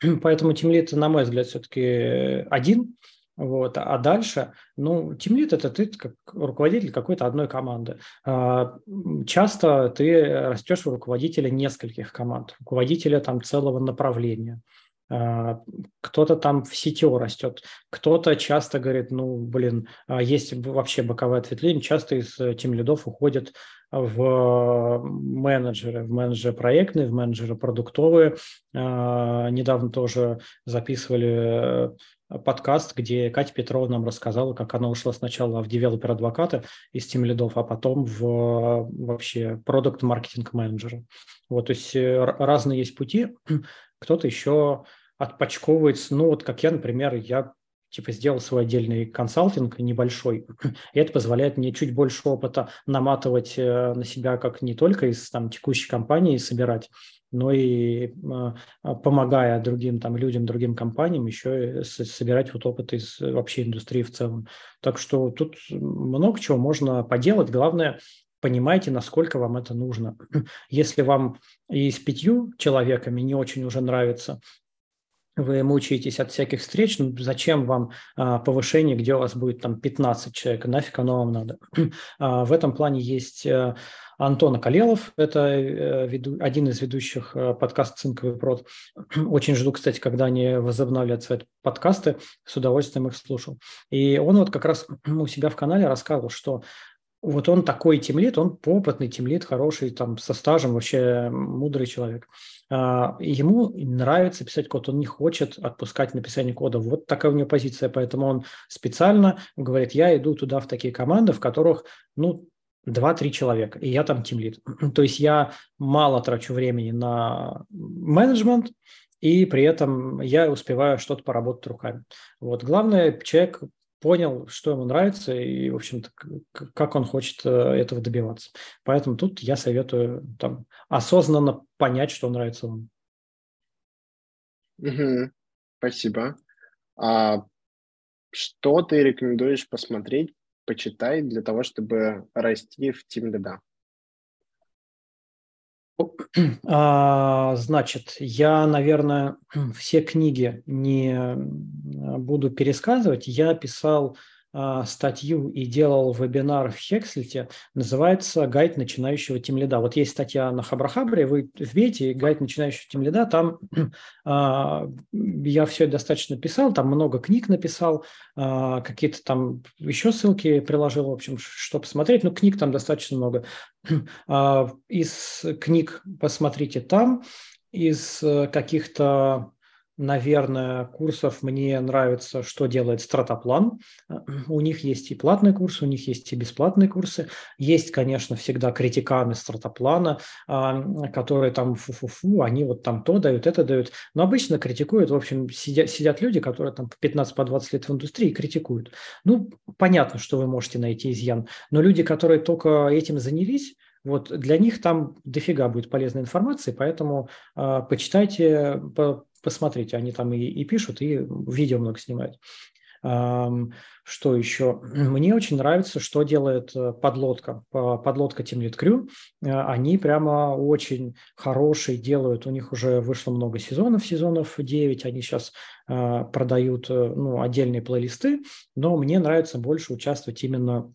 [0.22, 2.96] Поэтому team lead, на мой взгляд, все-таки один.
[3.36, 3.76] Вот.
[3.76, 7.98] А дальше, ну, тимлит– это ты как руководитель какой-то одной команды.
[8.24, 8.78] А,
[9.26, 14.62] часто ты растешь в руководителя нескольких команд, руководителя там целого направления.
[15.08, 15.60] А,
[16.00, 21.82] кто-то там в сетево растет, кто-то часто говорит, ну, блин, а есть вообще боковое ответвление,
[21.82, 23.52] часто из тем лидов уходят
[23.92, 28.36] в менеджеры, в менеджеры проектные, в менеджеры продуктовые.
[28.74, 31.92] А, недавно тоже записывали
[32.28, 36.64] э, подкаст, где Катя Петрова нам рассказала, как она ушла сначала в developer advocate а
[36.92, 41.04] из team lead ов, а потом в вообще product marketing manager а.
[41.48, 43.28] Вот, то есть э, разные есть пути
[43.98, 44.84] кто-то еще
[45.18, 47.52] отпочковывается, ну вот как я, например, я
[47.88, 50.46] типа сделал свой отдельный консалтинг небольшой,
[50.92, 55.30] и это позволяет мне чуть больше опыта наматывать э, на себя как не только из
[55.30, 56.90] там текущей компании собирать,
[57.32, 63.62] но и э, помогая другим там людям, другим компаниям еще собирать вот опыт из вообще
[63.62, 64.46] индустрии в целом.
[64.80, 67.50] Так что тут много чего можно поделать.
[67.50, 67.98] Главное
[68.40, 70.16] понимайте, насколько вам это нужно.
[70.70, 71.38] Если вам
[71.70, 74.40] и с пятью человеками не очень уже нравится,
[75.36, 79.78] вы мучаетесь от всяких встреч, ну зачем вам а, повышение, где у вас будет там
[79.78, 81.58] 15 человек, нафиг оно вам надо.
[82.18, 83.76] а, в этом плане есть а,
[84.18, 88.66] Антон Акалелов, это а, веду, один из ведущих а, подкаста «Цинковый прод».
[89.16, 93.58] Очень жду, кстати, когда они возобновят свои подкасты, с удовольствием их слушал.
[93.90, 96.62] И он вот как раз у себя в канале рассказывал, что
[97.26, 102.28] вот он такой тимлит, он опытный тимлит, хороший, там, со стажем, вообще мудрый человек.
[102.70, 106.78] А, ему нравится писать код, он не хочет отпускать написание кода.
[106.78, 111.32] Вот такая у него позиция, поэтому он специально говорит, я иду туда в такие команды,
[111.32, 112.46] в которых, ну,
[112.86, 114.60] 2-3 человека, и я там тимлит.
[114.94, 118.70] То есть я мало трачу времени на менеджмент,
[119.20, 122.04] и при этом я успеваю что-то поработать руками.
[122.38, 122.62] Вот.
[122.62, 123.62] Главное, человек
[124.00, 126.10] понял, что ему нравится и, в общем-то,
[126.52, 128.50] как он хочет э, этого добиваться.
[128.84, 132.88] Поэтому тут я советую там, осознанно понять, что нравится вам.
[134.78, 135.30] Угу.
[135.78, 136.36] Спасибо.
[136.96, 137.44] А
[138.30, 140.34] что ты рекомендуешь посмотреть,
[140.66, 143.58] почитать для того, чтобы расти в Team Lead?
[146.66, 149.36] А, значит, я, наверное,
[149.76, 153.26] все книги не буду пересказывать.
[153.26, 154.16] Я писал
[154.86, 159.80] статью и делал вебинар в Хекслите, называется «Гайд начинающего тимлида».
[159.80, 163.58] Вот есть статья на Хабрахабре, вы вбейте «Гайд начинающего тимлида», там
[164.24, 168.04] а, я все достаточно писал, там много книг написал,
[168.34, 173.44] а, какие-то там еще ссылки приложил, в общем, что посмотреть, но книг там достаточно много.
[174.28, 177.22] А, из книг посмотрите там,
[177.76, 179.52] из э, каких-то
[179.96, 183.78] наверное, курсов мне нравится, что делает Стратоплан.
[184.46, 187.28] У них есть и платные курсы, у них есть и бесплатные курсы.
[187.58, 193.64] Есть, конечно, всегда критиканы Стратоплана, а, которые там фу-фу-фу, они вот там то дают, это
[193.64, 193.92] дают.
[194.14, 197.92] Но обычно критикуют, в общем, сидят, сидят люди, которые там по 15-20 по лет в
[197.92, 198.92] индустрии критикуют.
[199.24, 203.74] Ну, понятно, что вы можете найти изъян, но люди, которые только этим занялись,
[204.06, 210.32] вот для них там дофига будет полезной информации, поэтому э, почитайте, по, посмотрите, они там
[210.32, 212.36] и, и пишут, и видео много снимают.
[214.08, 214.80] Что еще?
[214.82, 217.62] Мне очень нравится, что делает э, подлодка.
[217.70, 219.08] Подлодка Lead Crew.
[219.44, 222.46] Э, они прямо очень хорошие делают.
[222.46, 225.04] У них уже вышло много сезонов, сезонов 9.
[225.04, 225.52] Они сейчас
[225.88, 228.42] э, продают ну, отдельные плейлисты.
[228.76, 230.92] Но мне нравится больше участвовать именно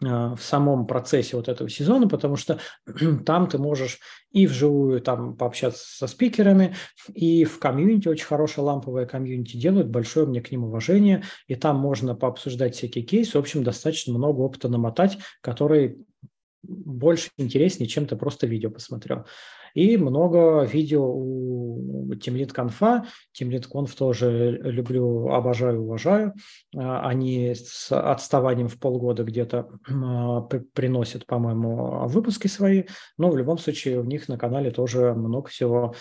[0.00, 2.58] в самом процессе вот этого сезона, потому что
[3.26, 4.00] там ты можешь
[4.32, 6.74] и вживую там пообщаться со спикерами,
[7.14, 11.76] и в комьюнити, очень хорошее ламповое комьюнити делают, большое мне к ним уважение, и там
[11.76, 15.98] можно пообсуждать всякие кейсы, в общем, достаточно много опыта намотать, который
[16.62, 19.26] больше интереснее, чем ты просто видео посмотрел.
[19.74, 23.04] И много видео у Teamlead Conf.
[23.38, 26.34] Teamlead Conf тоже люблю, обожаю, уважаю.
[26.76, 30.40] А, они с отставанием в полгода где-то а,
[30.72, 32.84] приносят, по-моему, выпуски свои.
[33.18, 35.94] Но в любом случае у них на канале тоже много всего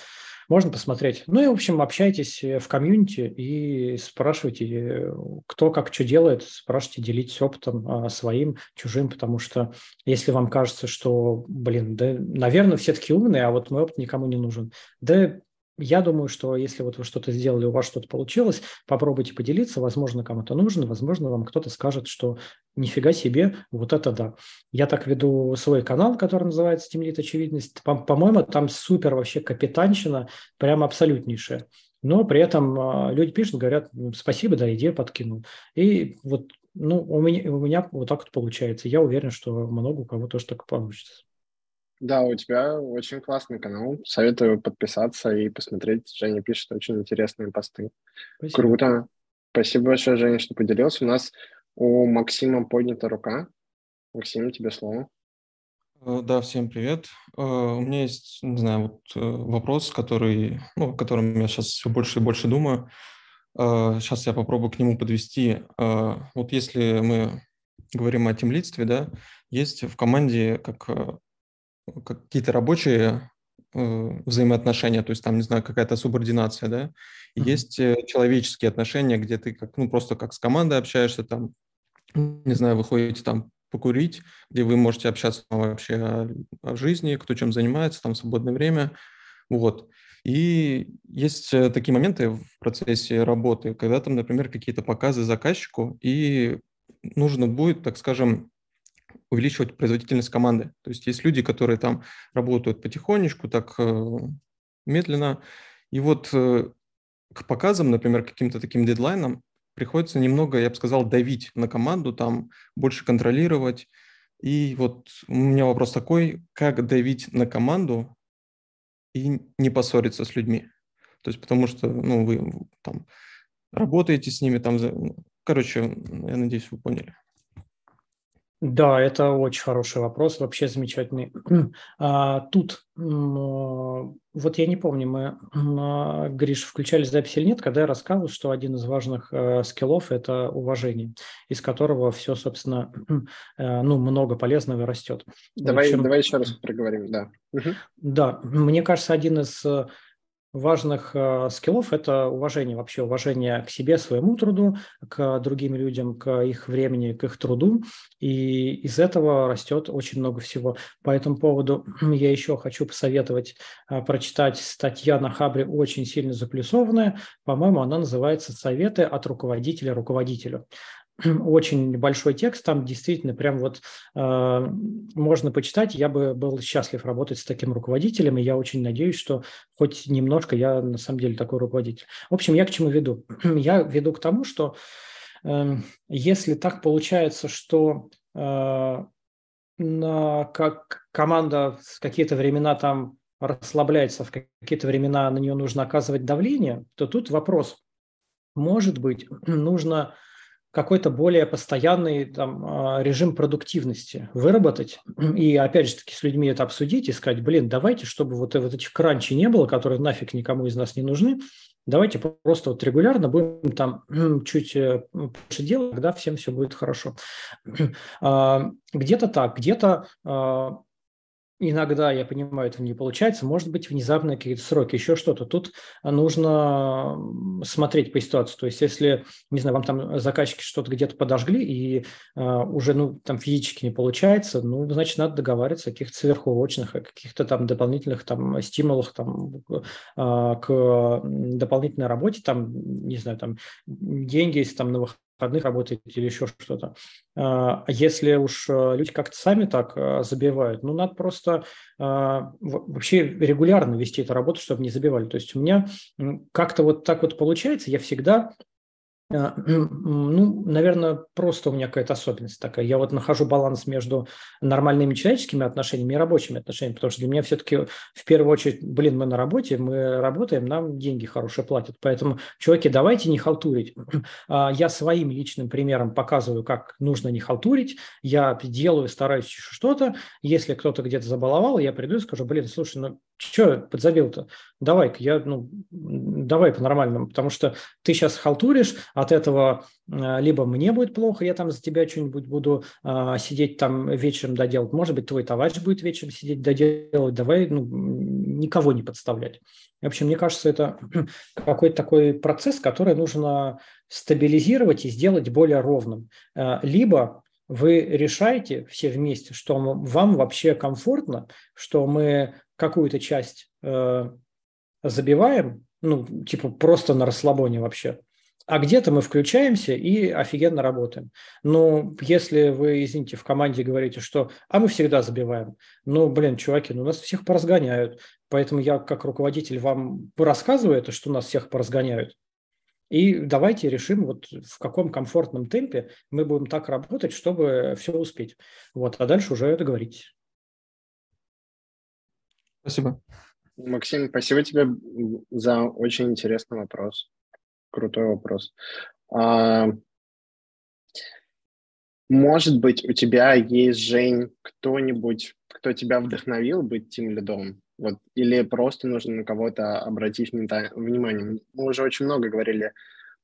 [0.49, 1.23] можно посмотреть.
[1.27, 5.13] Ну и, в общем, общайтесь э, в комьюнити и спрашивайте, э,
[5.47, 9.73] кто как что делает, спрашивайте, делитесь опытом а, своим, чужим, потому что
[10.05, 14.27] если вам кажется, что, блин, да, наверное, все такие умные, а вот мой опыт никому
[14.27, 14.71] не нужен,
[15.01, 15.39] да
[15.77, 20.23] я думаю, что если вот вы что-то сделали, у вас что-то получилось, попробуйте поделиться, возможно,
[20.23, 22.37] кому-то нужно, возможно, вам кто-то скажет, что
[22.75, 24.35] нифига себе, вот это да.
[24.71, 27.81] Я так веду свой канал, который называется «Темлит очевидность».
[27.83, 31.67] По- моему там супер вообще капитанщина, прям абсолютнейшая.
[32.01, 35.45] Но при этом а, люди пишут, говорят, спасибо, да, идею подкинул.
[35.73, 38.87] И вот ну, у меня, у меня вот так вот получается.
[38.87, 41.23] Я уверен, что много у кого тоже так получится.
[42.03, 43.97] Да, у тебя очень классный канал.
[44.03, 46.13] Советую подписаться и посмотреть.
[46.13, 47.91] Женя пишет очень интересные посты.
[48.39, 48.61] Спасибо.
[48.61, 49.07] Круто.
[49.51, 51.05] Спасибо большое, Женя, что поделился.
[51.05, 51.31] У нас
[51.75, 53.47] у Максима поднята рука.
[54.13, 55.07] Максим, тебе слово.
[56.01, 57.07] Э, да, всем привет.
[57.37, 61.67] Э, у меня есть, не знаю, вот э, вопрос, который, ну, о котором я сейчас
[61.67, 62.89] все больше и больше думаю.
[63.55, 65.61] Сейчас я попробую к нему подвести.
[65.77, 67.43] Вот если мы
[67.93, 69.11] говорим о темлидстве, да,
[69.51, 70.89] есть в команде как
[72.05, 73.29] какие-то рабочие
[73.73, 76.91] э, взаимоотношения, то есть там, не знаю, какая-то субординация, да,
[77.35, 77.49] и mm-hmm.
[77.49, 81.53] есть э, человеческие отношения, где ты как, ну, просто как с командой общаешься, там,
[82.15, 84.21] не знаю, вы ходите там покурить,
[84.51, 86.29] где вы можете общаться вообще о,
[86.61, 88.91] о жизни, кто чем занимается, там, в свободное время,
[89.49, 89.89] вот.
[90.23, 96.59] И есть э, такие моменты в процессе работы, когда там, например, какие-то показы заказчику, и
[97.03, 98.49] нужно будет, так скажем,
[99.29, 100.71] увеличивать производительность команды.
[100.81, 102.03] То есть есть люди, которые там
[102.33, 104.17] работают потихонечку, так э,
[104.85, 105.41] медленно.
[105.91, 106.69] И вот э,
[107.33, 109.41] к показам, например, каким-то таким дедлайнам
[109.75, 113.87] приходится немного, я бы сказал, давить на команду, там больше контролировать.
[114.41, 118.15] И вот у меня вопрос такой, как давить на команду
[119.13, 120.69] и не поссориться с людьми?
[121.21, 123.07] То есть потому что, ну, вы там
[123.71, 127.15] работаете с ними, там, ну, короче, я надеюсь, вы поняли.
[128.65, 131.33] Да, это очень хороший вопрос, вообще замечательный.
[131.99, 137.87] А, тут, вот я не помню, мы, а, Гриш, включали запись или нет, когда я
[137.87, 141.13] рассказывал, что один из важных э, скиллов– это уважение,
[141.49, 142.91] из которого все, собственно,
[143.57, 145.25] э, ну, много полезного растет.
[145.55, 147.31] Давай, общем, давай еще раз проговорим, да.
[147.97, 149.63] Да, мне кажется, один из
[150.53, 154.77] важных э, скиллов– это уважение, вообще уважение к себе, своему труду,
[155.09, 157.83] к другим людям, к их времени, к их труду.
[158.19, 160.77] И из этого растет очень много всего.
[161.01, 163.55] По этому поводу я еще хочу посоветовать
[163.89, 167.19] э, прочитать статья на Хабре очень сильно заплюсованная.
[167.43, 170.67] По-моему, она называется «Советы от руководителя руководителю».
[171.25, 173.81] очень большой текст, там действительно прям вот
[174.15, 174.67] э,
[175.15, 175.95] можно почитать.
[175.95, 179.43] Я бы был счастлив работать с таким руководителем, и я очень надеюсь, что
[179.77, 182.05] хоть немножко я на самом деле такой руководитель.
[182.29, 183.25] В общем, я к чему веду?
[183.43, 184.75] я веду к тому, что
[185.43, 185.75] э,
[186.09, 189.05] если так получается, что э,
[189.77, 196.25] на, как команда в какие-то времена там расслабляется, в какие-то времена на нее нужно оказывать
[196.25, 197.77] давление, то тут вопрос.
[198.55, 200.15] Может быть, нужно
[200.73, 204.99] какой-то более постоянный там, а, режим продуктивности выработать.
[205.37, 208.73] И опять же таки с людьми это обсудить и сказать, блин, давайте, чтобы вот, вот
[208.73, 211.39] этих кранчей не было, которые нафиг никому из нас не нужны,
[211.85, 214.03] давайте просто вот регулярно будем там
[214.45, 217.15] чуть э, больше делать, тогда всем все будет хорошо.
[218.21, 220.77] А, где-то так, где-то а,
[221.59, 225.45] Иногда, я понимаю, это не получается, может быть, внезапные какие-то сроки, еще что-то.
[225.45, 225.71] Тут
[226.03, 227.17] нужно
[227.63, 228.57] смотреть по ситуации.
[228.57, 232.05] То есть, если, не знаю, вам там заказчики что-то где-то подожгли, и
[232.37, 237.01] uh, уже, ну, там физически не получается, ну, значит, надо договариваться о каких-то сверхурочных, о
[237.01, 239.63] каких-то там дополнительных там стимулах там
[240.17, 242.73] uh, к дополнительной работе, там,
[243.07, 245.05] не знаю, там деньги, если там на
[245.43, 246.95] выходных работаете или еще что-то.
[247.35, 251.63] А если уж э, люди как-то сами так э, забивают, ну, надо просто
[251.99, 255.25] а, вообще регулярно вести эту работу, чтобы не забивали.
[255.25, 255.87] То есть у меня
[256.51, 258.51] как-то вот так вот получается, я всегда
[259.33, 262.85] ну, наверное, просто у меня какая-то особенность такая.
[262.85, 264.27] Я вот нахожу баланс между
[264.61, 269.17] нормальными человеческими отношениями и рабочими отношениями, потому что для меня все-таки в первую очередь, блин,
[269.17, 271.95] мы на работе, мы работаем, нам деньги хорошие платят.
[271.99, 273.95] Поэтому, чуваки, давайте не халтурить.
[274.49, 277.97] А, я своим личным примером показываю, как нужно не халтурить.
[278.21, 280.15] Я делаю, стараюсь что-то.
[280.41, 284.47] Если кто-то где-то забаловал, я приду и скажу, блин, слушай, ну что подзабил-то?
[284.79, 290.91] Давай-ка, я, ну, давай по-нормальному, потому что ты сейчас халтуришь, от этого а, либо мне
[290.91, 295.25] будет плохо, я там за тебя что-нибудь буду а, сидеть там вечером доделать, может быть,
[295.25, 299.59] твой товарищ будет вечером сидеть доделать, давай, ну, никого не подставлять.
[300.01, 300.99] В общем, мне кажется, это
[301.55, 306.29] какой-то такой процесс, который нужно стабилизировать и сделать более ровным.
[306.55, 314.29] А, либо вы решаете все вместе, что вам вообще комфортно, что мы какую-то часть э,
[315.01, 318.19] забиваем, ну, типа просто на расслабоне вообще,
[318.65, 321.31] а где-то мы включаемся и офигенно работаем.
[321.63, 326.93] Но если вы, извините, в команде говорите, что «а мы всегда забиваем», ну, блин, чуваки,
[326.93, 328.21] ну нас всех поразгоняют.
[328.49, 332.37] Поэтому я как руководитель вам рассказываю это, что нас всех поразгоняют.
[333.09, 338.55] И давайте решим, вот в каком комфортном темпе мы будем так работать, чтобы все успеть.
[338.93, 340.33] Вот, а дальше уже договоритесь.
[342.81, 343.21] Спасибо.
[343.75, 344.87] Максим, спасибо тебе
[345.51, 347.29] за очень интересный вопрос.
[347.93, 348.73] Крутой вопрос.
[349.31, 349.89] А,
[352.27, 357.81] может быть, у тебя есть, Жень, кто-нибудь, кто тебя вдохновил быть тем лидом?
[357.99, 361.61] Вот, или просто нужно на кого-то обратить внимание?
[361.73, 362.93] Мы уже очень много говорили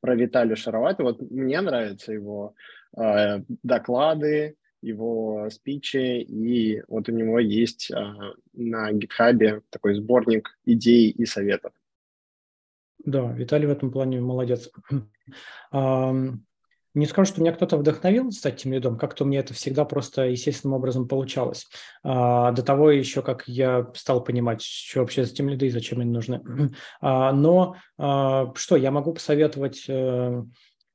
[0.02, 1.04] про Виталия Шаровата.
[1.04, 2.56] Вот мне нравятся его
[2.98, 11.12] э, доклады, его спичи, и вот у него есть а, на гитхабе такой сборник идей
[11.12, 11.74] и советов.
[13.06, 14.70] Да, Виталий в этом плане молодец.
[16.96, 20.76] Не скажу, что меня кто-то вдохновил стать тем лидом, как-то меня это всегда просто естественным
[20.76, 21.68] образом получалось.
[22.04, 26.00] А, до того еще, как я стал понимать, что вообще за тем лиды и зачем
[26.00, 26.42] они нужны.
[27.02, 30.44] А, но а, что, я могу посоветовать э,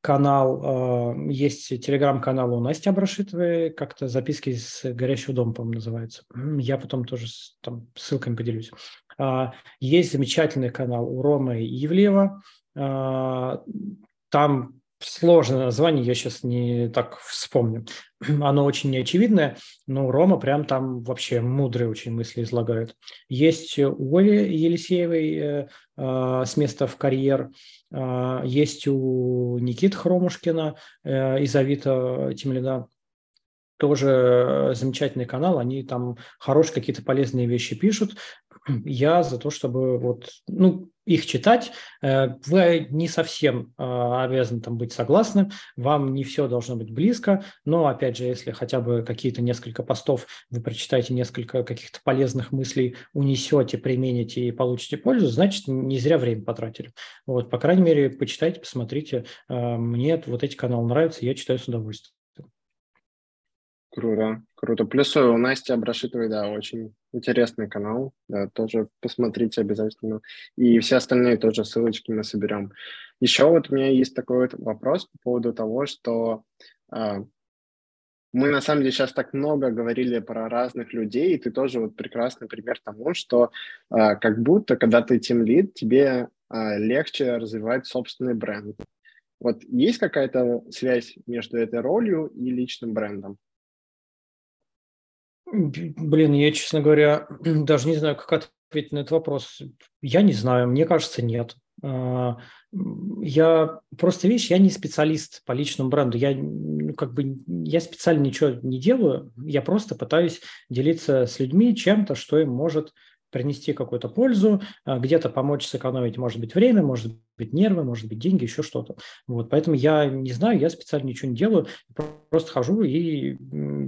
[0.05, 6.25] канал, э, есть телеграм-канал у Насти Абрашитовой, как-то записки с горящего дома, по-моему, называется.
[6.59, 7.27] Я потом тоже
[7.63, 8.71] там ссылками поделюсь.
[9.19, 12.43] А, есть замечательный канал у Ромы Ивлеева.
[12.77, 13.63] А,
[14.31, 17.87] там сложное название, я сейчас не так вспомню.
[18.21, 19.57] Оно очень неочевидное,
[19.87, 22.97] но Рома прям там вообще мудрые очень мысли излагает.
[23.29, 27.51] Есть у Оли Елисеевой э, э, с места в карьер,
[27.93, 32.89] э, есть у Никиты Хромушкина э, из Авито Тимлина
[33.79, 38.17] тоже замечательный канал, они там хорошие какие-то полезные вещи пишут.
[38.85, 41.73] Я за то, чтобы вот, ну, их читать.
[42.03, 47.45] Э, вы не совсем а, обязаны там быть согласны, вам не все должно быть близко,
[47.65, 52.97] но, опять же, если хотя бы какие-то несколько постов вы прочитаете несколько каких-то полезных мыслей,
[53.13, 56.93] унесете, примените и получите пользу, значит, не зря время потратили.
[57.27, 59.27] Вот, по крайней мере, почитайте, посмотрите.
[59.49, 62.15] Э, мне вот эти каналы нравятся, я читаю с удовольствием.
[63.95, 64.85] Круто, круто.
[64.87, 70.21] Плюс у Насти Абрашитовой, да, очень интересный канал, да, тоже посмотрите обязательно.
[70.57, 72.73] И все остальные тоже ссылочки мы соберем.
[73.21, 76.43] Еще вот у меня есть такой вот вопрос по поводу того, что
[76.93, 77.23] э,
[78.33, 81.95] мы на самом деле сейчас так много говорили про разных людей, и ты тоже вот
[81.95, 83.53] прекрасный пример тому, что
[83.93, 88.75] э, как будто, когда ты тим лид, тебе э, легче развивать собственный бренд.
[89.39, 93.39] Вот есть какая-то связь между этой ролью и личным брендом?
[95.55, 99.63] Блин, я, честно говоря, даже не знаю, как ответить на этот вопрос.
[100.03, 101.57] Я не знаю, мне кажется, нет.
[101.83, 102.39] А,
[103.21, 106.19] я просто видишь, я не специалист по личному бренду.
[106.19, 109.33] Я ну, как бы я специально ничего не делаю.
[109.37, 112.93] Я просто пытаюсь делиться с людьми чем-то, что им может
[113.31, 118.19] принести какую-то пользу, а, где-то помочь сэкономить, может быть, время, может быть, нервы, может быть,
[118.19, 118.97] деньги, еще что-то.
[119.27, 121.67] Вот, поэтому я не знаю, я специально ничего не делаю,
[122.31, 123.37] просто хожу и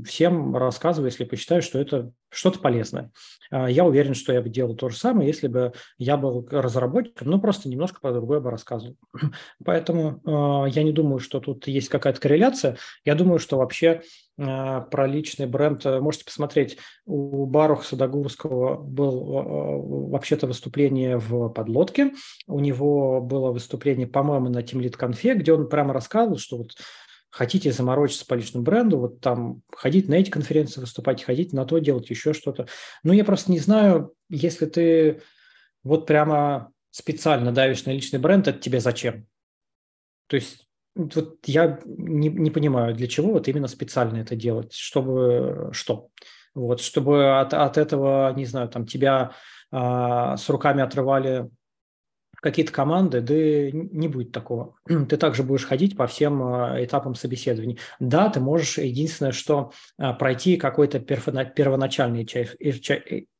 [0.04, 3.10] всем рассказываю, если посчитаю, что это что-то полезное.
[3.50, 7.28] А, я уверен, что я бы делал то же самое, если бы я был разработчиком,
[7.28, 8.96] но просто немножко по-другому бы рассказывал.
[9.64, 12.76] Поэтому а, я не думаю, что тут есть какая-то корреляция.
[13.04, 14.02] Я думаю, что вообще
[14.38, 15.86] а, про личный бренд.
[15.86, 22.12] Э, можете посмотреть, у Баруха Садогурского был вообще-то выступление в подлодке.
[22.46, 26.72] У него было выступление, по-моему, на Team Lead конфе, где он прямо рассказывал, что вот
[27.30, 31.78] хотите заморочиться по личному бренду, вот там ходить на эти конференции выступать, ходить на то,
[31.78, 32.66] делать еще что-то.
[33.02, 35.20] Ну, я просто не знаю, если ты
[35.84, 39.26] вот прямо специально давишь на личный бренд, это тебе зачем?
[40.28, 45.68] То есть вот я не, не понимаю, для чего вот именно специально это делать, чтобы
[45.72, 46.08] что?
[46.54, 49.32] Вот, чтобы от, от этого, не знаю, там тебя
[49.70, 51.50] а, с руками отрывали
[52.46, 54.76] какие-то команды, да не будет такого.
[54.86, 57.78] Ты также будешь ходить по всем а, этапам собеседований.
[57.98, 62.24] Да, ты можешь, единственное, что а, пройти какой-то первоначальный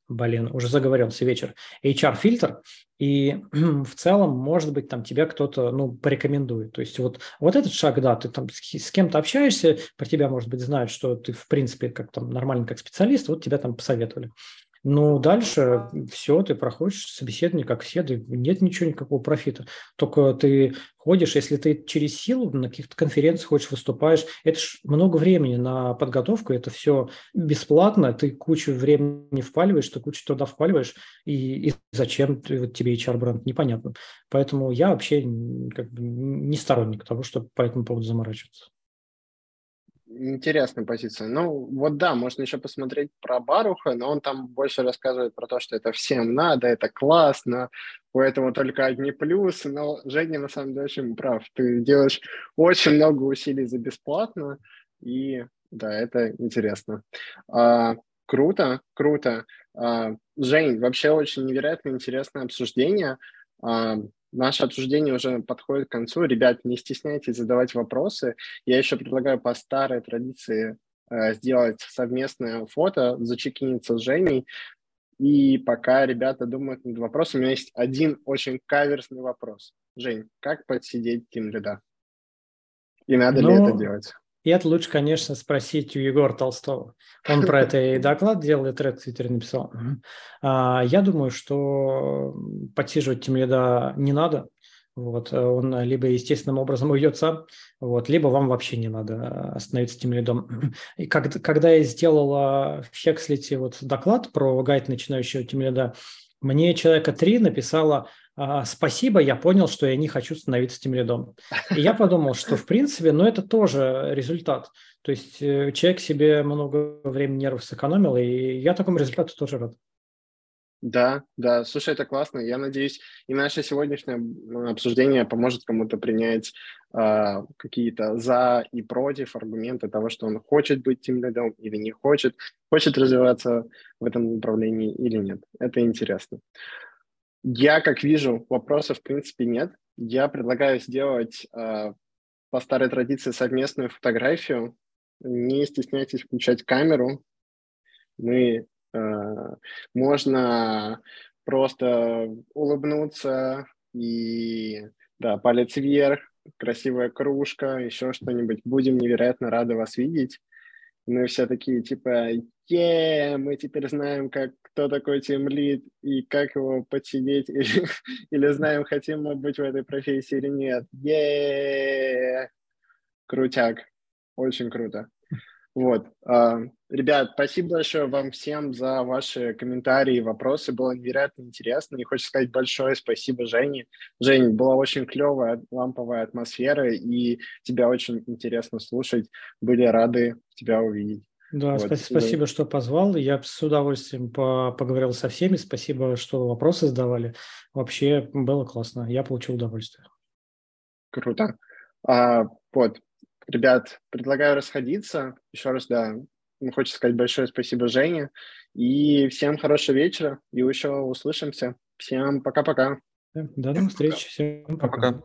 [0.08, 1.54] блин, уже заговорился вечер,
[1.84, 2.62] HR-фильтр,
[2.98, 6.72] и в целом, может быть, там тебя кто-то, ну, порекомендует.
[6.72, 10.48] То есть вот, вот этот шаг, да, ты там с кем-то общаешься, про тебя, может
[10.48, 14.30] быть, знают, что ты, в принципе, как там нормально, как специалист, вот тебя там посоветовали.
[14.88, 19.66] Ну, дальше все, ты проходишь собеседование, как все, да нет ничего, никакого профита.
[19.96, 25.16] Только ты ходишь, если ты через силу на каких-то конференциях хочешь, выступаешь, это ж много
[25.16, 30.94] времени на подготовку, это все бесплатно, ты кучу времени впаливаешь, ты кучу туда впаливаешь,
[31.24, 33.92] и, и зачем вот тебе HR-бренд, непонятно.
[34.28, 35.22] Поэтому я вообще
[35.74, 38.66] как бы не сторонник того, чтобы по этому поводу заморачиваться.
[40.18, 41.28] Интересная позиция.
[41.28, 45.60] Ну, вот да, можно еще посмотреть про Баруха, но он там больше рассказывает про то,
[45.60, 47.68] что это всем надо, это классно,
[48.12, 49.70] поэтому только одни плюсы.
[49.70, 51.44] Но Женя на самом деле очень прав.
[51.54, 52.20] Ты делаешь
[52.56, 54.58] очень много усилий за бесплатно,
[55.02, 57.02] и да, это интересно.
[57.52, 59.44] А, круто, круто.
[59.74, 63.18] А, Жень, вообще очень невероятно интересное обсуждение.
[63.62, 63.96] А,
[64.36, 66.24] Наше обсуждение уже подходит к концу.
[66.24, 68.36] Ребят, не стесняйтесь задавать вопросы.
[68.66, 70.76] Я еще предлагаю по старой традиции
[71.10, 74.46] э, сделать совместное фото, зачекиниться с Женей.
[75.18, 79.72] И пока ребята думают над вопросом, у меня есть один очень каверсный вопрос.
[79.96, 81.80] Жень, как подсидеть тем лида?
[83.06, 84.12] И надо ну, ли это делать?
[84.46, 86.94] И это лучше, конечно, спросить у Егора Толстого.
[87.28, 89.72] Он про это и доклад делал, и тред в Твиттере написал.
[90.40, 92.32] А, я думаю, что
[92.76, 93.34] подсиживать тем
[93.96, 94.46] не надо.
[94.94, 97.44] Вот, он либо естественным образом уйдет сам,
[97.80, 100.72] вот, либо вам вообще не надо остановиться тем лидом.
[100.96, 105.60] И как, когда я сделала в Хекслите вот доклад про гайд начинающего тем
[106.40, 108.08] мне человека три написала
[108.64, 111.34] спасибо, я понял, что я не хочу становиться тем лидом.
[111.74, 114.70] И я подумал, что в принципе, ну это тоже результат.
[115.02, 119.74] То есть э, человек себе много времени нервов сэкономил, и я такому результату тоже рад.
[120.82, 122.38] Да, да, слушай, это классно.
[122.38, 124.20] Я надеюсь, и наше сегодняшнее
[124.70, 126.52] обсуждение поможет кому-то принять
[126.92, 131.90] э, какие-то за и против аргументы того, что он хочет быть тем лидом или не
[131.90, 132.36] хочет,
[132.70, 133.64] хочет развиваться
[133.98, 135.40] в этом направлении или нет.
[135.58, 136.40] Это интересно.
[137.42, 139.72] Я, как вижу, вопросов в принципе нет.
[139.96, 141.92] Я предлагаю сделать э,
[142.50, 144.76] по старой традиции совместную фотографию
[145.20, 147.22] не стесняйтесь включать камеру.
[148.18, 149.54] Мы э,
[149.94, 151.00] можно
[151.44, 154.86] просто улыбнуться и
[155.18, 156.20] да, палец вверх,
[156.56, 158.60] красивая кружка, еще что-нибудь.
[158.64, 160.40] Будем невероятно рады вас видеть.
[161.06, 162.30] Мы все такие типа,
[162.68, 167.86] е, мы теперь знаем, как, кто такой тимлид и как его подсидеть, или,
[168.30, 170.84] или знаем, хотим мы быть в этой профессии или нет.
[170.92, 172.50] Е,
[173.26, 173.78] крутяк,
[174.36, 175.08] очень круто.
[175.74, 176.08] Вот.
[176.24, 180.72] А, ребят, спасибо большое вам всем за ваши комментарии и вопросы.
[180.72, 181.96] Было невероятно интересно.
[181.96, 183.86] И хочу сказать большое спасибо Жене.
[184.20, 189.28] Жень, была очень клевая ламповая атмосфера, и тебя очень интересно слушать.
[189.60, 191.22] Были рады тебя увидеть.
[191.52, 191.82] Да, вот.
[191.82, 193.16] спасибо, спасибо, что позвал.
[193.16, 195.56] Я с удовольствием по поговорил со всеми.
[195.56, 197.34] Спасибо, что вопросы задавали.
[197.72, 199.06] Вообще было классно.
[199.08, 200.06] Я получил удовольствие.
[201.10, 201.56] Круто.
[202.06, 202.98] А, вот,
[203.46, 205.36] Ребят, предлагаю расходиться.
[205.52, 206.14] Еще раз, да,
[206.74, 208.30] хочется сказать большое спасибо Жене.
[208.74, 210.38] И всем хорошего вечера.
[210.52, 211.76] И еще услышимся.
[211.96, 212.98] Всем пока-пока.
[213.34, 214.14] До новых встреч.
[214.26, 215.12] Всем пока.
[215.12, 215.22] пока.